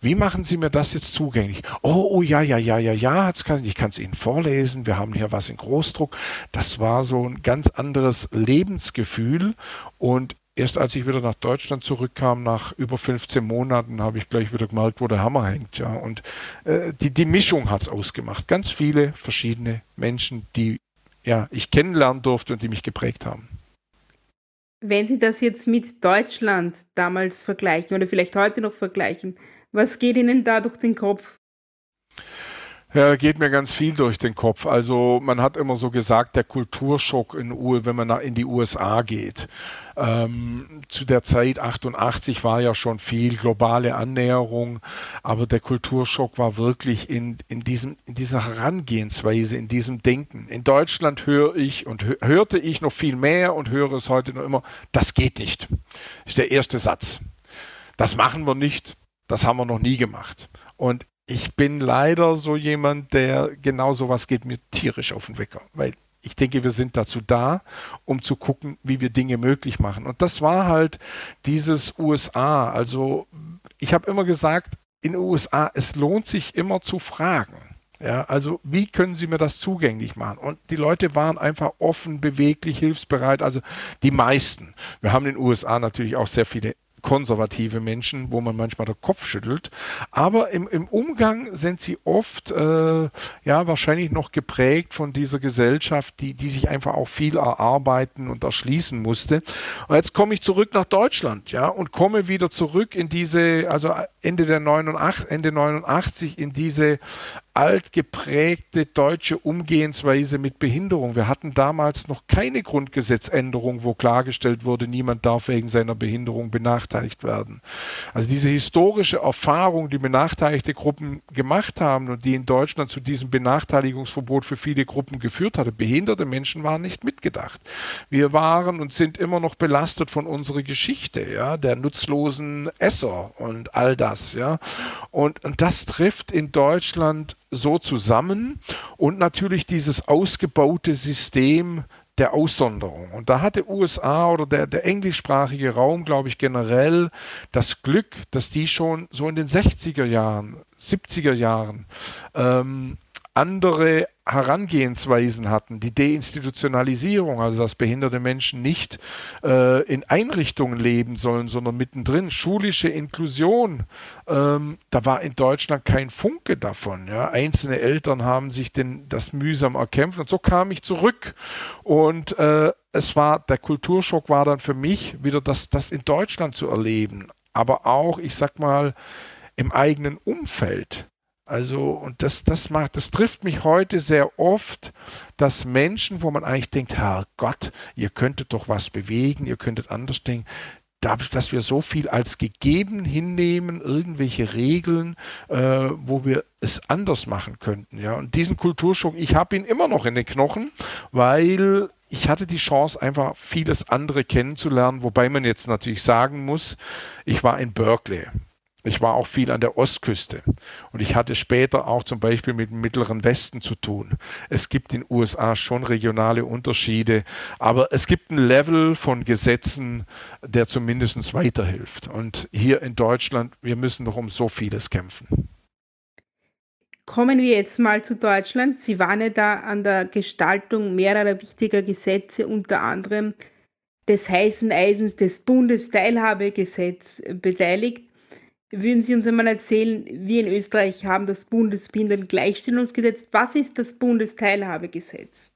Wie 0.00 0.14
machen 0.14 0.44
Sie 0.44 0.56
mir 0.56 0.70
das 0.70 0.94
jetzt 0.94 1.12
zugänglich? 1.12 1.62
Oh, 1.82 2.08
oh 2.10 2.22
ja, 2.22 2.40
ja, 2.40 2.56
ja, 2.56 2.78
ja, 2.78 2.92
ja, 2.92 3.30
ich 3.30 3.74
kann 3.74 3.90
es 3.90 3.98
Ihnen 3.98 4.14
vorlesen, 4.14 4.86
wir 4.86 4.96
haben 4.96 5.12
hier 5.12 5.30
was 5.30 5.50
in 5.50 5.58
Großdruck. 5.58 6.16
Das 6.52 6.78
war 6.78 7.04
so 7.04 7.28
ein 7.28 7.42
ganz 7.42 7.68
anderes 7.68 8.28
Lebensgefühl 8.32 9.54
und 9.98 10.36
erst 10.56 10.78
als 10.78 10.94
ich 10.94 11.06
wieder 11.06 11.20
nach 11.20 11.34
Deutschland 11.34 11.84
zurückkam, 11.84 12.42
nach 12.42 12.72
über 12.72 12.98
15 12.98 13.44
Monaten, 13.44 14.00
habe 14.00 14.18
ich 14.18 14.28
gleich 14.28 14.52
wieder 14.52 14.66
gemerkt, 14.66 15.00
wo 15.00 15.08
der 15.08 15.22
Hammer 15.22 15.46
hängt. 15.46 15.78
Ja. 15.78 15.92
Und 15.92 16.22
äh, 16.64 16.92
die, 16.98 17.10
die 17.10 17.24
Mischung 17.24 17.70
hat 17.70 17.82
es 17.82 17.88
ausgemacht. 17.88 18.48
Ganz 18.48 18.70
viele 18.70 19.12
verschiedene 19.12 19.82
Menschen, 19.96 20.46
die 20.56 20.80
ja, 21.24 21.48
ich 21.50 21.70
kennenlernen 21.70 22.22
durfte 22.22 22.54
und 22.54 22.62
die 22.62 22.68
mich 22.68 22.82
geprägt 22.82 23.26
haben. 23.26 23.48
Wenn 24.82 25.06
Sie 25.06 25.18
das 25.18 25.42
jetzt 25.42 25.66
mit 25.66 26.02
Deutschland 26.02 26.74
damals 26.94 27.42
vergleichen 27.42 27.94
oder 27.94 28.06
vielleicht 28.06 28.34
heute 28.34 28.62
noch 28.62 28.72
vergleichen, 28.72 29.36
was 29.72 29.98
geht 29.98 30.16
Ihnen 30.16 30.44
da 30.44 30.60
durch 30.60 30.76
den 30.76 30.94
Kopf? 30.94 31.40
Ja, 32.92 33.14
geht 33.14 33.38
mir 33.38 33.50
ganz 33.50 33.70
viel 33.70 33.92
durch 33.92 34.18
den 34.18 34.34
Kopf. 34.34 34.66
Also 34.66 35.20
man 35.22 35.40
hat 35.40 35.56
immer 35.56 35.76
so 35.76 35.92
gesagt, 35.92 36.34
der 36.34 36.42
Kulturschock 36.42 37.36
in 37.36 37.52
U 37.52 37.78
wenn 37.84 37.94
man 37.94 38.10
in 38.20 38.34
die 38.34 38.44
USA 38.44 39.02
geht. 39.02 39.46
Ähm, 39.96 40.82
zu 40.88 41.04
der 41.04 41.22
Zeit 41.22 41.60
88 41.60 42.42
war 42.42 42.60
ja 42.60 42.74
schon 42.74 42.98
viel 42.98 43.36
globale 43.36 43.94
Annäherung, 43.94 44.80
aber 45.22 45.46
der 45.46 45.60
Kulturschock 45.60 46.36
war 46.36 46.56
wirklich 46.56 47.08
in, 47.08 47.38
in, 47.46 47.60
diesem, 47.60 47.96
in 48.06 48.14
dieser 48.14 48.44
Herangehensweise, 48.44 49.56
in 49.56 49.68
diesem 49.68 50.02
Denken. 50.02 50.48
In 50.48 50.64
Deutschland 50.64 51.26
höre 51.26 51.54
ich 51.54 51.86
und 51.86 52.04
hörte 52.20 52.58
ich 52.58 52.80
noch 52.80 52.92
viel 52.92 53.14
mehr 53.14 53.54
und 53.54 53.70
höre 53.70 53.92
es 53.92 54.08
heute 54.08 54.32
noch 54.32 54.42
immer, 54.42 54.64
das 54.90 55.14
geht 55.14 55.38
nicht. 55.38 55.68
Ist 56.24 56.38
der 56.38 56.50
erste 56.50 56.80
Satz. 56.80 57.20
Das 57.96 58.16
machen 58.16 58.48
wir 58.48 58.56
nicht. 58.56 58.96
Das 59.30 59.44
haben 59.44 59.58
wir 59.58 59.64
noch 59.64 59.78
nie 59.78 59.96
gemacht. 59.96 60.50
Und 60.76 61.06
ich 61.26 61.54
bin 61.54 61.78
leider 61.78 62.34
so 62.34 62.56
jemand, 62.56 63.14
der 63.14 63.50
genau 63.56 63.92
sowas 63.92 64.26
geht 64.26 64.44
mir 64.44 64.58
tierisch 64.72 65.12
auf 65.12 65.26
den 65.26 65.38
Wecker, 65.38 65.62
weil 65.72 65.92
ich 66.20 66.34
denke, 66.34 66.64
wir 66.64 66.70
sind 66.70 66.96
dazu 66.96 67.20
da, 67.24 67.62
um 68.04 68.22
zu 68.22 68.34
gucken, 68.34 68.76
wie 68.82 69.00
wir 69.00 69.10
Dinge 69.10 69.38
möglich 69.38 69.78
machen. 69.78 70.06
Und 70.06 70.20
das 70.20 70.42
war 70.42 70.66
halt 70.66 70.98
dieses 71.46 71.96
USA. 71.98 72.70
Also 72.70 73.28
ich 73.78 73.94
habe 73.94 74.10
immer 74.10 74.24
gesagt, 74.24 74.74
in 75.00 75.12
den 75.12 75.20
USA, 75.20 75.70
es 75.74 75.94
lohnt 75.94 76.26
sich 76.26 76.56
immer 76.56 76.80
zu 76.80 76.98
fragen. 76.98 77.54
Ja, 78.00 78.24
also 78.24 78.60
wie 78.64 78.86
können 78.86 79.14
Sie 79.14 79.26
mir 79.26 79.36
das 79.36 79.58
zugänglich 79.58 80.16
machen? 80.16 80.38
Und 80.38 80.58
die 80.70 80.76
Leute 80.76 81.14
waren 81.14 81.36
einfach 81.36 81.72
offen, 81.78 82.20
beweglich, 82.20 82.78
hilfsbereit. 82.78 83.42
Also 83.42 83.60
die 84.02 84.10
meisten. 84.10 84.74
Wir 85.02 85.12
haben 85.12 85.26
in 85.26 85.34
den 85.34 85.42
USA 85.42 85.78
natürlich 85.78 86.16
auch 86.16 86.26
sehr 86.26 86.46
viele 86.46 86.74
konservative 87.02 87.80
Menschen, 87.80 88.32
wo 88.32 88.40
man 88.40 88.56
manchmal 88.56 88.86
den 88.86 89.00
Kopf 89.00 89.26
schüttelt. 89.26 89.70
Aber 90.10 90.50
im, 90.50 90.68
im 90.68 90.88
Umgang 90.88 91.54
sind 91.54 91.80
sie 91.80 91.98
oft 92.04 92.50
äh, 92.50 93.08
ja 93.44 93.66
wahrscheinlich 93.66 94.10
noch 94.10 94.32
geprägt 94.32 94.94
von 94.94 95.12
dieser 95.12 95.38
Gesellschaft, 95.38 96.20
die, 96.20 96.34
die 96.34 96.48
sich 96.48 96.68
einfach 96.68 96.94
auch 96.94 97.08
viel 97.08 97.36
erarbeiten 97.36 98.28
und 98.28 98.44
erschließen 98.44 99.00
musste. 99.00 99.42
Und 99.88 99.96
jetzt 99.96 100.14
komme 100.14 100.34
ich 100.34 100.42
zurück 100.42 100.74
nach 100.74 100.84
Deutschland, 100.84 101.52
ja, 101.52 101.68
und 101.68 101.92
komme 101.92 102.28
wieder 102.28 102.50
zurück 102.50 102.94
in 102.94 103.08
diese, 103.08 103.66
also 103.70 103.94
Ende 104.22 104.46
der 104.46 104.60
89, 104.60 105.30
Ende 105.30 105.52
89 105.52 106.38
in 106.38 106.52
diese 106.52 106.98
altgeprägte 107.54 108.86
deutsche 108.86 109.36
Umgehensweise 109.36 110.38
mit 110.38 110.60
Behinderung. 110.60 111.16
Wir 111.16 111.26
hatten 111.26 111.52
damals 111.52 112.06
noch 112.06 112.26
keine 112.28 112.62
Grundgesetzänderung, 112.62 113.82
wo 113.82 113.92
klargestellt 113.92 114.64
wurde, 114.64 114.86
niemand 114.86 115.26
darf 115.26 115.48
wegen 115.48 115.68
seiner 115.68 115.96
Behinderung 115.96 116.50
benachteiligt 116.50 117.24
werden. 117.24 117.60
Also 118.14 118.28
diese 118.28 118.48
historische 118.48 119.18
Erfahrung, 119.18 119.90
die 119.90 119.98
benachteiligte 119.98 120.74
Gruppen 120.74 121.22
gemacht 121.32 121.80
haben 121.80 122.08
und 122.08 122.24
die 122.24 122.34
in 122.34 122.46
Deutschland 122.46 122.88
zu 122.88 123.00
diesem 123.00 123.30
Benachteiligungsverbot 123.30 124.44
für 124.44 124.56
viele 124.56 124.84
Gruppen 124.84 125.18
geführt 125.18 125.58
hatte, 125.58 125.72
behinderte 125.72 126.26
Menschen 126.26 126.62
waren 126.62 126.82
nicht 126.82 127.02
mitgedacht. 127.02 127.60
Wir 128.10 128.32
waren 128.32 128.80
und 128.80 128.92
sind 128.92 129.18
immer 129.18 129.40
noch 129.40 129.56
belastet 129.56 130.10
von 130.10 130.26
unserer 130.26 130.62
Geschichte, 130.62 131.28
ja, 131.28 131.56
der 131.56 131.74
nutzlosen 131.74 132.70
Esser 132.78 133.32
und 133.40 133.74
all 133.74 133.96
das, 133.96 134.34
ja. 134.34 134.58
Und, 135.10 135.44
und 135.44 135.60
das 135.60 135.84
trifft 135.84 136.30
in 136.30 136.52
Deutschland 136.52 137.36
so 137.50 137.78
zusammen 137.78 138.60
und 138.96 139.18
natürlich 139.18 139.66
dieses 139.66 140.06
ausgebaute 140.06 140.94
System 140.94 141.84
der 142.18 142.34
Aussonderung. 142.34 143.12
Und 143.12 143.30
da 143.30 143.40
hatte 143.40 143.68
USA 143.68 144.28
oder 144.28 144.44
der, 144.46 144.66
der 144.66 144.84
englischsprachige 144.84 145.70
Raum, 145.74 146.04
glaube 146.04 146.28
ich, 146.28 146.36
generell 146.36 147.10
das 147.50 147.82
Glück, 147.82 148.14
dass 148.30 148.50
die 148.50 148.66
schon 148.66 149.08
so 149.10 149.28
in 149.28 149.36
den 149.36 149.46
60er 149.46 150.04
Jahren, 150.04 150.58
70er 150.78 151.32
Jahren 151.32 151.86
ähm, 152.34 152.98
andere 153.40 154.06
Herangehensweisen 154.26 155.48
hatten, 155.48 155.80
die 155.80 155.94
Deinstitutionalisierung, 155.94 157.40
also 157.40 157.62
dass 157.62 157.74
behinderte 157.74 158.20
Menschen 158.20 158.60
nicht 158.60 158.98
äh, 159.42 159.82
in 159.84 160.04
Einrichtungen 160.04 160.78
leben 160.78 161.16
sollen, 161.16 161.48
sondern 161.48 161.78
mittendrin, 161.78 162.30
schulische 162.30 162.90
Inklusion, 162.90 163.84
ähm, 164.26 164.76
da 164.90 165.06
war 165.06 165.22
in 165.22 165.34
Deutschland 165.36 165.86
kein 165.86 166.10
Funke 166.10 166.58
davon. 166.58 167.08
Ja. 167.08 167.30
Einzelne 167.30 167.80
Eltern 167.80 168.22
haben 168.22 168.50
sich 168.50 168.72
den, 168.72 169.08
das 169.08 169.32
mühsam 169.32 169.74
erkämpft 169.74 170.18
und 170.18 170.28
so 170.28 170.38
kam 170.38 170.70
ich 170.70 170.82
zurück 170.82 171.34
und 171.82 172.38
äh, 172.38 172.72
es 172.92 173.16
war, 173.16 173.40
der 173.40 173.58
Kulturschock 173.58 174.28
war 174.28 174.44
dann 174.44 174.60
für 174.60 174.74
mich 174.74 175.16
wieder 175.24 175.40
das, 175.40 175.70
das 175.70 175.90
in 175.90 176.02
Deutschland 176.04 176.54
zu 176.54 176.68
erleben, 176.68 177.28
aber 177.54 177.86
auch, 177.86 178.18
ich 178.18 178.34
sag 178.34 178.58
mal, 178.58 178.94
im 179.56 179.72
eigenen 179.72 180.18
Umfeld. 180.18 181.08
Also, 181.50 181.90
und 181.90 182.22
das, 182.22 182.44
das 182.44 182.70
macht, 182.70 182.96
das 182.96 183.10
trifft 183.10 183.42
mich 183.42 183.64
heute 183.64 183.98
sehr 183.98 184.38
oft, 184.38 184.92
dass 185.36 185.64
Menschen, 185.64 186.22
wo 186.22 186.30
man 186.30 186.44
eigentlich 186.44 186.70
denkt, 186.70 186.96
Herrgott, 186.96 187.72
ihr 187.96 188.08
könntet 188.08 188.52
doch 188.52 188.68
was 188.68 188.88
bewegen, 188.88 189.46
ihr 189.46 189.56
könntet 189.56 189.90
anders 189.90 190.22
denken, 190.22 190.46
dass 191.00 191.50
wir 191.50 191.60
so 191.60 191.80
viel 191.80 192.08
als 192.08 192.38
gegeben 192.38 193.04
hinnehmen, 193.04 193.80
irgendwelche 193.80 194.54
Regeln, 194.54 195.16
äh, 195.48 195.56
wo 195.56 196.24
wir 196.24 196.44
es 196.60 196.88
anders 196.88 197.26
machen 197.26 197.58
könnten. 197.58 197.98
Ja, 197.98 198.12
und 198.12 198.36
diesen 198.36 198.56
Kulturschock, 198.56 199.16
ich 199.16 199.34
habe 199.34 199.56
ihn 199.56 199.64
immer 199.64 199.88
noch 199.88 200.06
in 200.06 200.14
den 200.14 200.26
Knochen, 200.26 200.70
weil 201.10 201.90
ich 202.08 202.28
hatte 202.28 202.46
die 202.46 202.58
Chance, 202.58 203.02
einfach 203.02 203.34
vieles 203.36 203.88
andere 203.88 204.22
kennenzulernen, 204.22 205.02
wobei 205.02 205.28
man 205.28 205.42
jetzt 205.42 205.66
natürlich 205.66 206.04
sagen 206.04 206.44
muss, 206.44 206.76
ich 207.24 207.42
war 207.42 207.58
in 207.58 207.72
Berkeley. 207.72 208.28
Ich 208.82 209.00
war 209.00 209.14
auch 209.14 209.26
viel 209.26 209.50
an 209.50 209.60
der 209.60 209.76
Ostküste 209.76 210.42
und 210.92 211.00
ich 211.00 211.14
hatte 211.14 211.34
später 211.34 211.86
auch 211.86 212.02
zum 212.02 212.20
Beispiel 212.20 212.54
mit 212.54 212.70
dem 212.70 212.80
Mittleren 212.80 213.24
Westen 213.24 213.60
zu 213.60 213.74
tun. 213.74 214.16
Es 214.48 214.68
gibt 214.68 214.94
in 214.94 215.00
den 215.02 215.06
USA 215.10 215.54
schon 215.54 215.84
regionale 215.84 216.44
Unterschiede, 216.44 217.24
aber 217.58 217.88
es 217.92 218.06
gibt 218.06 218.30
ein 218.30 218.38
Level 218.38 218.94
von 218.94 219.24
Gesetzen, 219.24 220.04
der 220.42 220.66
zumindest 220.66 221.34
weiterhilft. 221.34 222.08
Und 222.08 222.48
hier 222.52 222.82
in 222.82 222.96
Deutschland, 222.96 223.54
wir 223.62 223.76
müssen 223.76 224.04
noch 224.04 224.16
um 224.16 224.28
so 224.28 224.48
vieles 224.48 224.90
kämpfen. 224.90 225.48
Kommen 227.06 227.38
wir 227.38 227.56
jetzt 227.56 227.80
mal 227.80 228.04
zu 228.04 228.14
Deutschland. 228.14 228.78
Sie 228.78 229.00
waren 229.00 229.20
ja 229.20 229.30
da 229.30 229.54
an 229.54 229.82
der 229.82 230.04
Gestaltung 230.04 230.94
mehrerer 230.94 231.42
wichtiger 231.42 231.82
Gesetze, 231.82 232.46
unter 232.46 232.82
anderem 232.82 233.34
des 234.06 234.28
heißen 234.28 234.70
Eisens 234.72 235.16
des 235.16 235.40
Bundesteilhabegesetz 235.40 237.22
beteiligt. 237.40 238.09
Würden 238.72 239.02
Sie 239.02 239.14
uns 239.14 239.26
einmal 239.26 239.48
erzählen, 239.48 240.04
wir 240.06 240.46
in 240.46 240.52
Österreich 240.52 241.04
haben 241.04 241.26
das 241.26 241.44
Bundesbehindertengleichstellungsgesetz. 241.44 243.26
Was 243.32 243.56
ist 243.56 243.78
das 243.78 243.92
Bundesteilhabegesetz? 243.92 245.50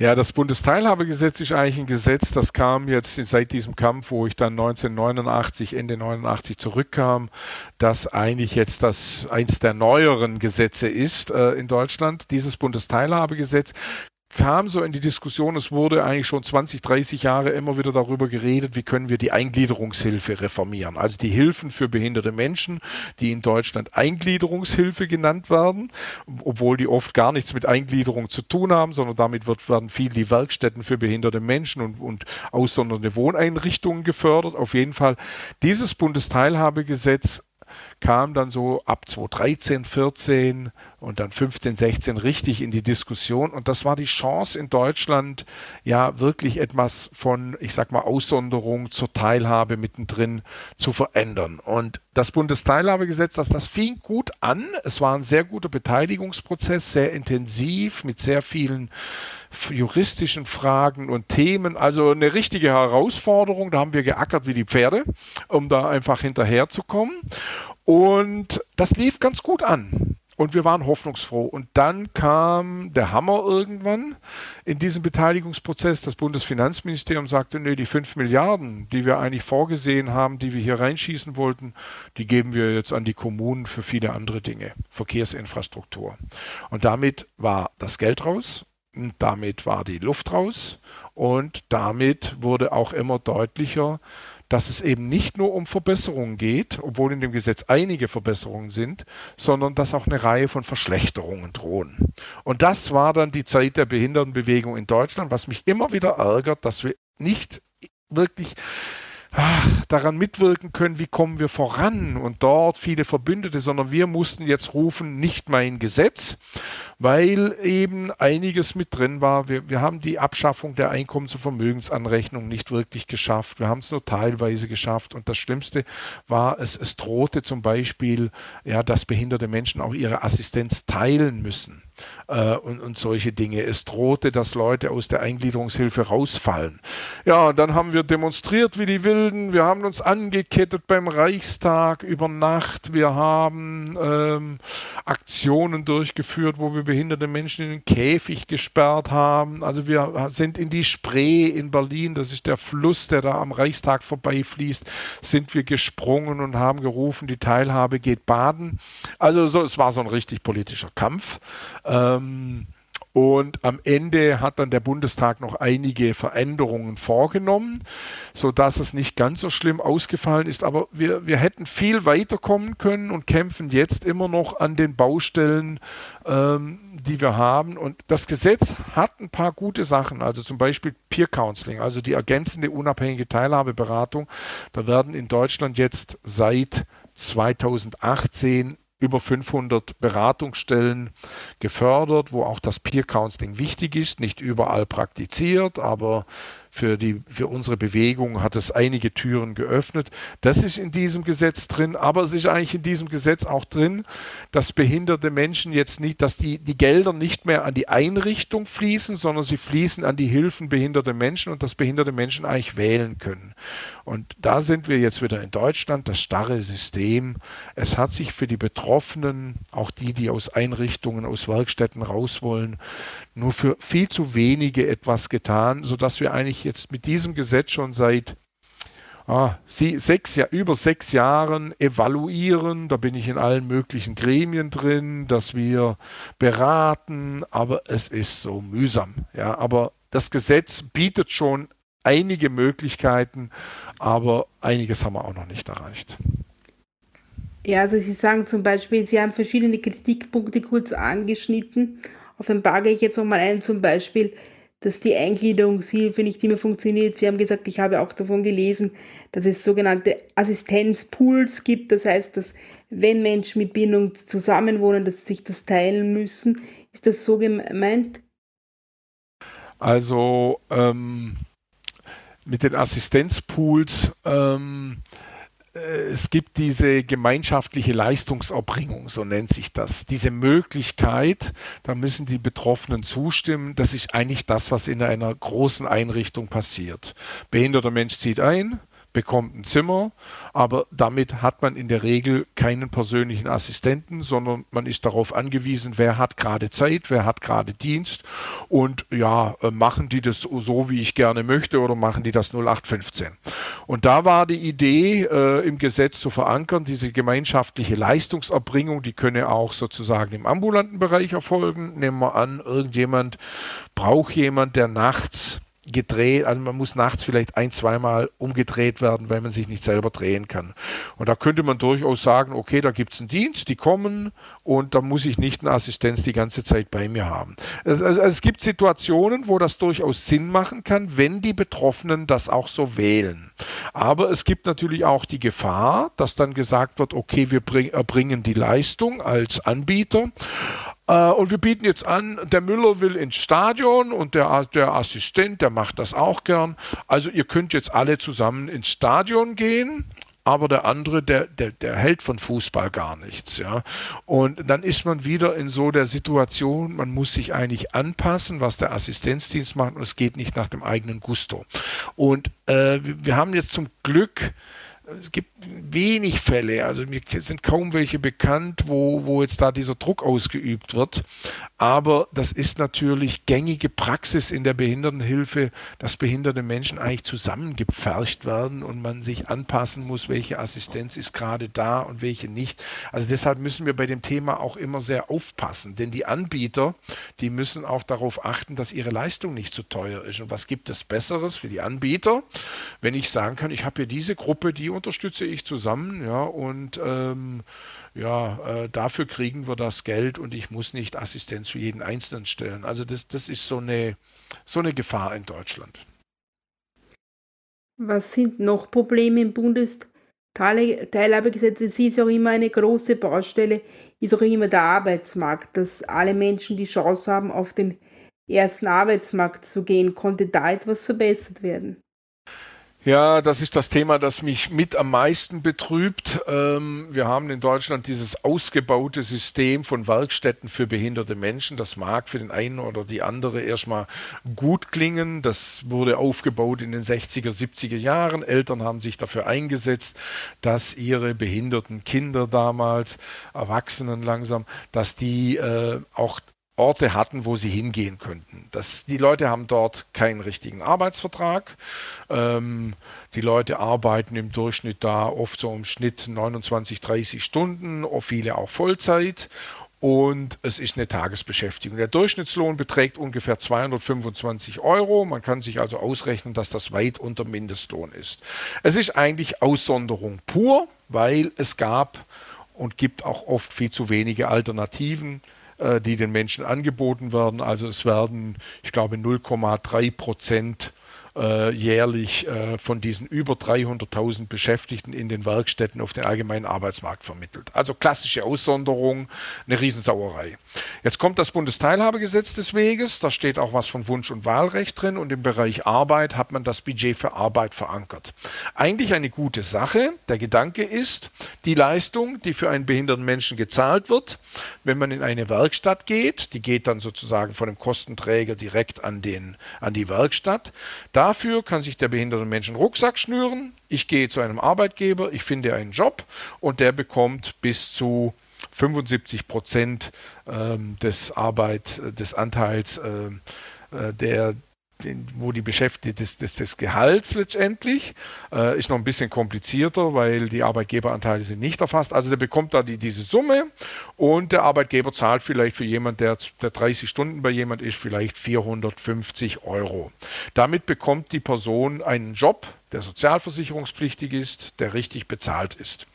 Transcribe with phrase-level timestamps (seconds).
[0.00, 4.34] Ja, das Bundesteilhabegesetz ist eigentlich ein Gesetz, das kam jetzt seit diesem Kampf, wo ich
[4.34, 7.28] dann 1989, Ende 89 zurückkam,
[7.76, 12.30] das eigentlich jetzt das eins der neueren Gesetze ist äh, in Deutschland.
[12.30, 13.74] Dieses Bundesteilhabegesetz
[14.30, 18.28] kam so in die Diskussion, es wurde eigentlich schon 20, 30 Jahre immer wieder darüber
[18.28, 20.96] geredet, wie können wir die Eingliederungshilfe reformieren.
[20.96, 22.80] Also die Hilfen für behinderte Menschen,
[23.18, 25.92] die in Deutschland Eingliederungshilfe genannt werden,
[26.44, 30.10] obwohl die oft gar nichts mit Eingliederung zu tun haben, sondern damit wird, werden viel
[30.10, 34.54] die Werkstätten für behinderte Menschen und, und aussondernde Wohneinrichtungen gefördert.
[34.54, 35.16] Auf jeden Fall,
[35.62, 37.42] dieses Bundesteilhabegesetz
[38.00, 43.50] kam dann so ab 2013, 14 und dann 15, 16 richtig in die Diskussion.
[43.50, 45.44] Und das war die Chance in Deutschland,
[45.84, 50.42] ja wirklich etwas von, ich sag mal, Aussonderung zur Teilhabe mittendrin
[50.76, 51.58] zu verändern.
[51.58, 54.66] Und das Bundesteilhabegesetz, das, das fing gut an.
[54.84, 58.90] Es war ein sehr guter Beteiligungsprozess, sehr intensiv mit sehr vielen
[59.70, 61.76] juristischen Fragen und Themen.
[61.76, 63.70] Also eine richtige Herausforderung.
[63.70, 65.04] Da haben wir geackert wie die Pferde,
[65.48, 67.20] um da einfach hinterherzukommen.
[67.84, 70.16] Und das lief ganz gut an.
[70.40, 71.44] Und wir waren hoffnungsfroh.
[71.44, 74.16] Und dann kam der Hammer irgendwann
[74.64, 76.00] in diesem Beteiligungsprozess.
[76.00, 80.80] Das Bundesfinanzministerium sagte, nee, die 5 Milliarden, die wir eigentlich vorgesehen haben, die wir hier
[80.80, 81.74] reinschießen wollten,
[82.16, 86.16] die geben wir jetzt an die Kommunen für viele andere Dinge, Verkehrsinfrastruktur.
[86.70, 88.64] Und damit war das Geld raus
[89.18, 90.78] damit war die Luft raus
[91.14, 94.00] und damit wurde auch immer deutlicher,
[94.48, 99.04] dass es eben nicht nur um Verbesserungen geht, obwohl in dem Gesetz einige Verbesserungen sind,
[99.36, 102.12] sondern dass auch eine Reihe von Verschlechterungen drohen.
[102.42, 106.64] Und das war dann die Zeit der Behindertenbewegung in Deutschland, was mich immer wieder ärgert,
[106.64, 107.62] dass wir nicht
[108.08, 108.54] wirklich
[109.32, 114.46] ach, daran mitwirken können, wie kommen wir voran und dort viele Verbündete, sondern wir mussten
[114.46, 116.38] jetzt rufen, nicht mein Gesetz,
[116.98, 119.48] weil eben einiges mit drin war.
[119.48, 123.60] Wir, wir haben die Abschaffung der Einkommens- und Vermögensanrechnung nicht wirklich geschafft.
[123.60, 125.84] Wir haben es nur teilweise geschafft und das Schlimmste
[126.28, 128.30] war, es, es drohte zum Beispiel,
[128.64, 131.82] ja, dass behinderte Menschen auch ihre Assistenz teilen müssen.
[132.28, 133.62] Äh, und, und solche Dinge.
[133.62, 136.80] Es drohte, dass Leute aus der Eingliederungshilfe rausfallen.
[137.24, 139.52] Ja, dann haben wir demonstriert wie die Wilden.
[139.52, 142.92] Wir haben uns angekettet beim Reichstag über Nacht.
[142.92, 144.58] Wir haben ähm,
[145.04, 149.64] Aktionen durchgeführt, wo wir behinderte Menschen in den Käfig gesperrt haben.
[149.64, 153.52] Also wir sind in die Spree in Berlin, das ist der Fluss, der da am
[153.52, 154.84] Reichstag vorbeifließt,
[155.22, 158.78] sind wir gesprungen und haben gerufen, die Teilhabe geht baden.
[159.18, 161.40] Also so, es war so ein richtig politischer Kampf.
[161.90, 162.66] Ähm,
[163.12, 167.82] und am Ende hat dann der Bundestag noch einige Veränderungen vorgenommen,
[168.34, 170.62] sodass es nicht ganz so schlimm ausgefallen ist.
[170.62, 175.80] Aber wir, wir hätten viel weiterkommen können und kämpfen jetzt immer noch an den Baustellen,
[176.24, 177.76] ähm, die wir haben.
[177.76, 182.12] Und das Gesetz hat ein paar gute Sachen, also zum Beispiel Peer Counseling, also die
[182.12, 184.28] ergänzende unabhängige Teilhabeberatung.
[184.70, 191.10] Da werden in Deutschland jetzt seit 2018 über 500 Beratungsstellen
[191.58, 196.26] gefördert, wo auch das Peer Counseling wichtig ist, nicht überall praktiziert, aber
[196.70, 200.10] für, die, für unsere Bewegung hat es einige Türen geöffnet.
[200.40, 204.04] Das ist in diesem Gesetz drin, aber es ist eigentlich in diesem Gesetz auch drin,
[204.52, 209.16] dass behinderte Menschen jetzt nicht, dass die, die Gelder nicht mehr an die Einrichtung fließen,
[209.16, 213.54] sondern sie fließen an die Hilfen behinderter Menschen und dass behinderte Menschen eigentlich wählen können.
[214.04, 217.36] Und da sind wir jetzt wieder in Deutschland, das starre System.
[217.74, 222.78] Es hat sich für die Betroffenen, auch die, die aus Einrichtungen, aus Werkstätten raus wollen,
[223.34, 227.92] nur für viel zu wenige etwas getan, sodass wir eigentlich jetzt mit diesem Gesetz schon
[227.92, 228.36] seit
[229.26, 232.88] ah, sechs, über sechs Jahren evaluieren.
[232.88, 235.96] Da bin ich in allen möglichen Gremien drin, dass wir
[236.38, 239.26] beraten, aber es ist so mühsam.
[239.34, 241.68] Ja, aber das Gesetz bietet schon
[242.02, 243.50] einige Möglichkeiten,
[243.98, 246.16] aber einiges haben wir auch noch nicht erreicht.
[247.66, 252.00] Ja, also Sie sagen zum Beispiel, Sie haben verschiedene Kritikpunkte kurz angeschnitten.
[252.62, 254.32] Paar gehe ich jetzt nochmal ein, zum Beispiel,
[254.80, 257.18] dass die Eingliederungshilfe nicht immer funktioniert.
[257.18, 258.92] Sie haben gesagt, ich habe auch davon gelesen,
[259.32, 261.92] dass es sogenannte Assistenzpools gibt.
[261.92, 262.54] Das heißt, dass
[262.88, 266.62] wenn Menschen mit Bindung zusammenwohnen, dass sie sich das teilen müssen.
[266.92, 268.20] Ist das so gemeint?
[269.78, 271.36] Also ähm,
[272.44, 275.29] mit den Assistenzpools ähm, äh,
[275.72, 280.04] es gibt diese gemeinschaftliche Leistungserbringung, so nennt sich das.
[280.04, 281.52] Diese Möglichkeit,
[281.84, 283.76] da müssen die Betroffenen zustimmen.
[283.76, 287.14] Das ist eigentlich das, was in einer großen Einrichtung passiert.
[287.52, 288.80] Behinderter Mensch zieht ein,
[289.12, 290.12] bekommt ein Zimmer,
[290.52, 295.94] aber damit hat man in der Regel keinen persönlichen Assistenten, sondern man ist darauf angewiesen,
[295.96, 298.22] wer hat gerade Zeit, wer hat gerade Dienst
[298.68, 302.52] und ja, äh, machen die das so, wie ich gerne möchte oder machen die das
[302.52, 303.28] 0815.
[303.86, 309.48] Und da war die Idee äh, im Gesetz zu verankern, diese gemeinschaftliche Leistungserbringung, die könne
[309.48, 311.98] auch sozusagen im ambulanten Bereich erfolgen.
[311.98, 313.38] Nehmen wir an, irgendjemand
[313.94, 319.40] braucht jemand, der nachts gedreht, also man muss nachts vielleicht ein, zweimal umgedreht werden, weil
[319.40, 320.74] man sich nicht selber drehen kann.
[321.16, 324.94] Und da könnte man durchaus sagen, okay, da gibt es einen Dienst, die kommen und
[324.94, 327.56] da muss ich nicht eine Assistenz die ganze Zeit bei mir haben.
[327.84, 332.48] Also, also, es gibt Situationen, wo das durchaus Sinn machen kann, wenn die Betroffenen das
[332.48, 333.50] auch so wählen.
[333.94, 337.62] Aber es gibt natürlich auch die Gefahr, dass dann gesagt wird, okay, wir
[337.92, 340.30] erbringen die Leistung als Anbieter,
[341.12, 345.70] und wir bieten jetzt an, der Müller will ins Stadion und der, der Assistent, der
[345.70, 346.76] macht das auch gern.
[347.06, 350.04] Also ihr könnt jetzt alle zusammen ins Stadion gehen
[350.44, 353.58] aber der andere, der, der, der hält von Fußball gar nichts.
[353.58, 353.82] Ja?
[354.24, 358.76] Und dann ist man wieder in so der Situation, man muss sich eigentlich anpassen, was
[358.76, 361.66] der Assistenzdienst macht und es geht nicht nach dem eigenen Gusto.
[362.16, 364.52] Und äh, wir haben jetzt zum Glück
[365.20, 369.94] es gibt wenig Fälle, also mir sind kaum welche bekannt, wo, wo jetzt da dieser
[369.94, 371.22] Druck ausgeübt wird.
[371.78, 378.82] Aber das ist natürlich gängige Praxis in der Behindertenhilfe, dass behinderte Menschen eigentlich zusammengepfercht werden
[378.82, 382.82] und man sich anpassen muss, welche Assistenz ist gerade da und welche nicht.
[383.12, 386.94] Also deshalb müssen wir bei dem Thema auch immer sehr aufpassen, denn die Anbieter,
[387.40, 390.40] die müssen auch darauf achten, dass ihre Leistung nicht zu teuer ist.
[390.40, 392.42] Und was gibt es Besseres für die Anbieter,
[393.00, 397.00] wenn ich sagen kann, ich habe hier diese Gruppe, die unterstütze ich zusammen, ja, und
[397.02, 397.62] ähm,
[398.14, 402.46] ja, äh, dafür kriegen wir das Geld und ich muss nicht Assistenz für jeden Einzelnen
[402.46, 402.84] stellen.
[402.84, 404.16] Also das, das ist so eine,
[404.64, 406.06] so eine Gefahr in Deutschland.
[407.98, 411.82] Was sind noch Probleme im Bundesteilhabegesetz?
[411.82, 413.82] Es ist auch immer eine große Baustelle,
[414.20, 417.98] ist auch immer der Arbeitsmarkt, dass alle Menschen die Chance haben, auf den
[418.48, 420.14] ersten Arbeitsmarkt zu gehen.
[420.14, 422.00] Konnte da etwas verbessert werden?
[423.02, 426.38] Ja, das ist das Thema, das mich mit am meisten betrübt.
[426.46, 431.78] Ähm, wir haben in Deutschland dieses ausgebaute System von Werkstätten für behinderte Menschen.
[431.78, 434.06] Das mag für den einen oder die andere erstmal
[434.54, 435.40] gut klingen.
[435.40, 438.42] Das wurde aufgebaut in den 60er, 70er Jahren.
[438.42, 440.14] Eltern haben sich dafür eingesetzt,
[440.60, 443.16] dass ihre behinderten Kinder damals,
[443.54, 446.38] Erwachsenen langsam, dass die äh, auch
[446.80, 448.66] Orte hatten, wo sie hingehen könnten.
[448.70, 451.76] Das, die Leute haben dort keinen richtigen Arbeitsvertrag.
[452.30, 452.94] Ähm,
[453.34, 458.70] die Leute arbeiten im Durchschnitt da oft so im Schnitt 29, 30 Stunden, viele auch
[458.70, 459.50] Vollzeit.
[460.00, 461.98] Und es ist eine Tagesbeschäftigung.
[461.98, 465.26] Der Durchschnittslohn beträgt ungefähr 225 Euro.
[465.26, 468.40] Man kann sich also ausrechnen, dass das weit unter Mindestlohn ist.
[468.82, 472.24] Es ist eigentlich Aussonderung pur, weil es gab
[472.72, 475.42] und gibt auch oft viel zu wenige Alternativen
[476.04, 477.60] die den Menschen angeboten werden.
[477.60, 480.92] Also es werden, ich glaube, 0,3 Prozent
[481.36, 487.24] äh, jährlich äh, von diesen über 300.000 Beschäftigten in den Werkstätten auf den allgemeinen Arbeitsmarkt
[487.24, 487.70] vermittelt.
[487.74, 489.28] Also klassische Aussonderung,
[489.66, 490.58] eine Riesensauerei.
[491.02, 495.16] Jetzt kommt das Bundesteilhabegesetz des Weges, da steht auch was von Wunsch- und Wahlrecht drin
[495.16, 498.34] und im Bereich Arbeit hat man das Budget für Arbeit verankert.
[498.74, 500.12] Eigentlich eine gute Sache.
[500.28, 501.30] Der Gedanke ist,
[501.64, 504.38] die Leistung, die für einen behinderten Menschen gezahlt wird,
[504.84, 509.22] wenn man in eine Werkstatt geht, die geht dann sozusagen von dem Kostenträger direkt an,
[509.22, 510.72] den, an die Werkstatt,
[511.20, 513.74] Dafür kann sich der behinderte Mensch einen Rucksack schnüren.
[513.88, 516.24] Ich gehe zu einem Arbeitgeber, ich finde einen Job
[516.60, 518.32] und der bekommt bis zu
[518.70, 520.12] 75 Prozent
[520.46, 523.42] ähm, des Arbeit, des Anteils ähm,
[523.90, 524.54] äh, der
[525.04, 528.14] den, wo die Beschäftigten des, des, des Gehalts letztendlich
[528.52, 532.12] äh, ist noch ein bisschen komplizierter, weil die Arbeitgeberanteile sind nicht erfasst.
[532.12, 533.66] Also der bekommt da die, diese Summe
[534.16, 538.36] und der Arbeitgeber zahlt vielleicht für jemanden, der, der 30 Stunden bei jemand ist, vielleicht
[538.36, 540.12] 450 Euro.
[540.54, 546.06] Damit bekommt die Person einen Job, der sozialversicherungspflichtig ist, der richtig bezahlt ist.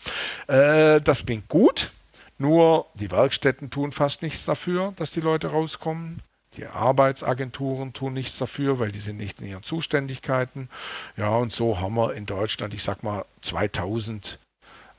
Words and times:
Äh, 0.47 1.01
das 1.01 1.25
klingt 1.25 1.47
gut. 1.47 1.91
Nur 2.37 2.87
die 2.95 3.11
Werkstätten 3.11 3.69
tun 3.69 3.91
fast 3.91 4.21
nichts 4.21 4.45
dafür, 4.45 4.93
dass 4.97 5.11
die 5.11 5.21
Leute 5.21 5.47
rauskommen. 5.47 6.21
Die 6.57 6.65
Arbeitsagenturen 6.65 7.93
tun 7.93 8.13
nichts 8.13 8.37
dafür, 8.37 8.79
weil 8.79 8.91
die 8.91 8.99
sind 8.99 9.17
nicht 9.17 9.41
in 9.41 9.47
ihren 9.47 9.63
Zuständigkeiten. 9.63 10.69
Ja, 11.17 11.29
und 11.29 11.51
so 11.51 11.79
haben 11.79 11.95
wir 11.95 12.13
in 12.13 12.25
Deutschland, 12.25 12.73
ich 12.73 12.83
sag 12.83 13.03
mal, 13.03 13.25
2000, 13.41 14.39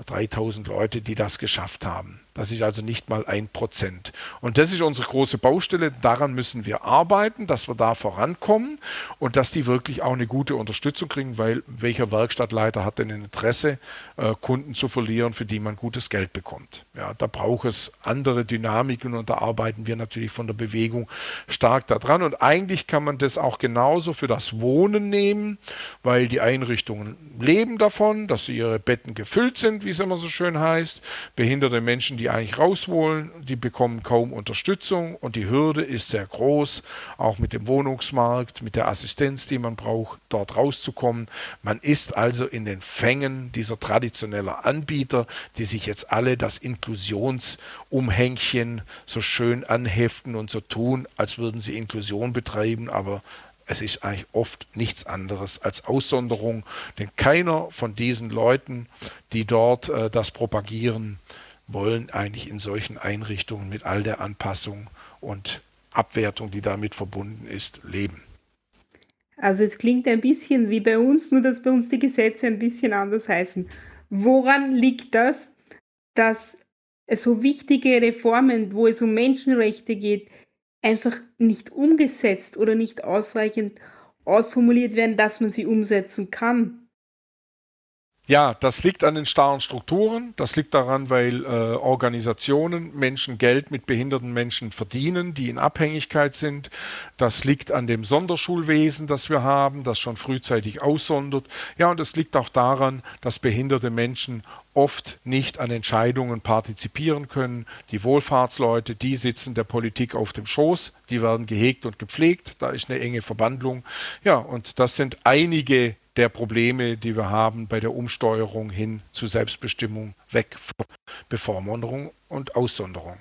3000 0.05 0.67
Leute, 0.67 1.01
die 1.01 1.15
das 1.15 1.39
geschafft 1.39 1.87
haben. 1.87 2.21
Das 2.37 2.51
ist 2.51 2.61
also 2.61 2.83
nicht 2.83 3.09
mal 3.09 3.25
ein 3.25 3.49
Prozent. 3.49 4.13
Und 4.43 4.59
das 4.59 4.71
ist 4.71 4.83
unsere 4.83 5.09
große 5.09 5.39
Baustelle. 5.39 5.91
Daran 5.91 6.35
müssen 6.35 6.67
wir 6.67 6.85
arbeiten, 6.85 7.47
dass 7.47 7.67
wir 7.67 7.75
da 7.75 7.95
vorankommen 7.95 8.79
und 9.19 9.37
dass 9.37 9.53
die 9.53 9.65
wirklich 9.65 10.03
auch 10.03 10.13
eine 10.13 10.27
gute 10.27 10.55
Unterstützung 10.55 11.09
kriegen, 11.09 11.39
weil 11.39 11.63
welcher 11.67 12.13
Werkstattleiter 12.13 12.85
hat 12.85 12.99
denn 12.99 13.11
ein 13.11 13.25
Interesse, 13.25 13.79
äh, 14.19 14.35
Kunden 14.39 14.75
zu 14.75 14.89
verlieren, 14.89 15.33
für 15.33 15.47
die 15.47 15.59
man 15.59 15.77
gutes 15.77 16.11
Geld 16.11 16.35
bekommt? 16.35 16.85
Ja, 16.95 17.15
da 17.15 17.27
braucht 17.27 17.65
es 17.65 17.91
andere 18.03 18.45
Dynamiken 18.45 19.15
und 19.15 19.31
da 19.31 19.39
arbeiten 19.39 19.87
wir 19.87 19.97
natürlich 19.97 20.31
von 20.31 20.47
der 20.47 20.55
Bewegung 20.55 21.09
stark 21.49 21.87
daran. 21.87 22.23
Und 22.23 22.43
eigentlich 22.43 22.87
kann 22.87 23.03
man 23.03 23.17
das 23.17 23.39
auch 23.39 23.57
genauso 23.57 24.13
für 24.13 24.27
das 24.27 24.61
Wohnen 24.61 25.09
nehmen, 25.09 25.57
weil 26.03 26.29
die 26.29 26.43
Einrichtungen 26.43 27.17
leben 27.41 27.79
davon, 27.79 28.27
dass 28.29 28.51
ihre 28.51 28.79
Betten 28.79 29.15
gefüllt 29.15 29.57
sind, 29.57 29.87
wie 29.87 29.91
es 29.91 30.01
immer 30.01 30.19
so 30.19 30.29
schön 30.29 30.59
heißt. 30.59 31.01
Behinderte 31.35 31.81
Menschen, 31.81 32.19
die 32.19 32.26
die 32.27 32.31
eigentlich 32.31 32.59
raus 32.59 32.89
wollen, 32.89 33.31
die 33.41 33.55
bekommen 33.55 34.03
kaum 34.03 34.33
Unterstützung 34.33 35.15
und 35.15 35.37
die 35.37 35.49
Hürde 35.49 35.83
ist 35.83 36.09
sehr 36.09 36.27
groß, 36.27 36.83
auch 37.19 37.39
mit 37.39 37.53
dem 37.53 37.69
Wohnungsmarkt, 37.69 38.63
mit 38.63 38.75
der 38.75 38.89
Assistenz, 38.89 39.47
die 39.47 39.61
man 39.61 39.77
braucht, 39.77 40.19
dort 40.29 40.57
rauszukommen. 40.57 41.29
Man 41.63 41.79
ist 41.79 42.17
also 42.17 42.47
in 42.47 42.65
den 42.65 42.81
Fängen 42.81 43.53
dieser 43.53 43.79
traditionellen 43.79 44.49
Anbieter, 44.49 45.29
die 45.57 45.67
sich 45.67 45.87
jetzt 45.87 46.11
alle 46.11 46.37
das 46.37 46.59
Inklusionsumhängchen 46.59 48.83
so 49.07 49.21
schön 49.21 49.63
anheften 49.63 50.35
und 50.35 50.51
so 50.51 50.59
tun, 50.59 51.07
als 51.17 51.39
würden 51.39 51.61
sie 51.61 51.79
Inklusion 51.79 52.33
betreiben, 52.33 52.91
aber 52.91 53.23
es 53.67 53.83
ist 53.83 54.03
eigentlich 54.03 54.27
oft 54.33 54.67
nichts 54.75 55.07
anderes 55.07 55.63
als 55.63 55.85
Aussonderung, 55.85 56.65
denn 56.99 57.09
keiner 57.15 57.71
von 57.71 57.95
diesen 57.95 58.31
Leuten, 58.31 58.89
die 59.33 59.45
dort 59.45 59.91
äh, 59.91 60.11
das 60.11 60.33
propagieren, 60.33 61.21
wollen 61.67 62.11
eigentlich 62.11 62.49
in 62.49 62.59
solchen 62.59 62.99
Einrichtungen 62.99 63.69
mit 63.69 63.85
all 63.85 64.03
der 64.03 64.21
Anpassung 64.21 64.89
und 65.21 65.63
Abwertung, 65.91 66.51
die 66.51 66.61
damit 66.61 66.95
verbunden 66.95 67.47
ist, 67.47 67.81
leben. 67.85 68.23
Also 69.37 69.65
es 69.65 69.79
klingt 69.79 70.07
ein 70.09 70.21
bisschen 70.21 70.71
wie 70.71 70.81
bei 70.81 70.99
uns, 70.99 71.31
nur 71.31 71.43
dass 71.43 71.63
bei 71.63 71.71
uns 71.71 71.89
die 71.89 71.99
Gesetze 71.99 72.47
ein 72.47 72.59
bisschen 72.59 72.93
anders 72.93 73.29
heißen. 73.29 73.69
Woran 74.09 74.75
liegt 74.75 75.15
das, 75.15 75.49
dass 76.15 76.57
so 77.15 77.43
wichtige 77.43 78.01
Reformen, 78.01 78.73
wo 78.73 78.87
es 78.87 79.03
um 79.03 79.13
Menschenrechte 79.13 79.97
geht, 79.97 80.31
einfach 80.83 81.21
nicht 81.39 81.71
umgesetzt 81.71 82.57
oder 82.57 82.75
nicht 82.75 83.05
ausreichend 83.05 83.79
ausformuliert 84.25 84.95
werden, 84.95 85.17
dass 85.17 85.41
man 85.41 85.51
sie 85.51 85.67
umsetzen 85.67 86.31
kann? 86.31 86.86
Ja, 88.29 88.55
das 88.55 88.83
liegt 88.83 89.05
an 89.05 89.15
den 89.15 89.25
starren 89.25 89.61
Strukturen. 89.61 90.35
Das 90.35 90.57
liegt 90.57 90.75
daran, 90.75 91.11
weil 91.11 91.45
äh, 91.45 91.77
Organisationen 91.77 92.93
Menschen 92.93 93.39
Geld 93.39 93.71
mit 93.71 93.87
behinderten 93.87 94.33
Menschen 94.33 94.73
verdienen, 94.73 95.33
die 95.33 95.49
in 95.49 95.59
Abhängigkeit 95.59 96.35
sind. 96.35 96.69
Das 97.19 97.45
liegt 97.45 97.71
an 97.71 97.87
dem 97.87 98.03
Sonderschulwesen, 98.03 99.07
das 99.07 99.31
wir 99.31 99.45
haben, 99.45 99.85
das 99.85 100.01
schon 100.01 100.17
frühzeitig 100.17 100.83
aussondert. 100.83 101.47
Ja, 101.79 101.89
und 101.89 102.01
es 102.01 102.17
liegt 102.17 102.35
auch 102.35 102.49
daran, 102.49 103.03
dass 103.21 103.39
behinderte 103.39 103.91
Menschen 103.91 104.43
oft 104.75 105.21
nicht 105.23 105.61
an 105.61 105.71
Entscheidungen 105.71 106.41
partizipieren 106.41 107.29
können. 107.29 107.65
Die 107.93 108.03
Wohlfahrtsleute, 108.03 108.97
die 108.97 109.15
sitzen 109.15 109.55
der 109.55 109.65
Politik 109.65 110.17
auf 110.17 110.33
dem 110.33 110.47
Schoß, 110.47 110.93
die 111.11 111.23
werden 111.23 111.47
gehegt 111.47 111.87
und 111.87 112.01
gepflegt. 112.01 112.57
Da 112.59 112.71
ist 112.71 112.91
eine 112.91 112.99
enge 112.99 113.23
Verbandlung. 113.23 113.85
Ja, 114.25 114.35
und 114.35 114.81
das 114.81 114.97
sind 114.97 115.19
einige 115.23 115.95
der 116.17 116.29
Probleme, 116.29 116.97
die 116.97 117.17
wir 117.17 117.31
haben 117.31 117.69
bei 117.69 117.81
der 117.81 117.95
Umsteuerung 117.95 118.71
hin 118.71 119.03
zu 119.13 119.27
Selbstbestimmung, 119.27 120.15
weg 120.31 120.57
von 120.59 120.87
Bevormunderung 121.29 122.13
und 122.29 122.57
Aussonderung. 122.57 123.19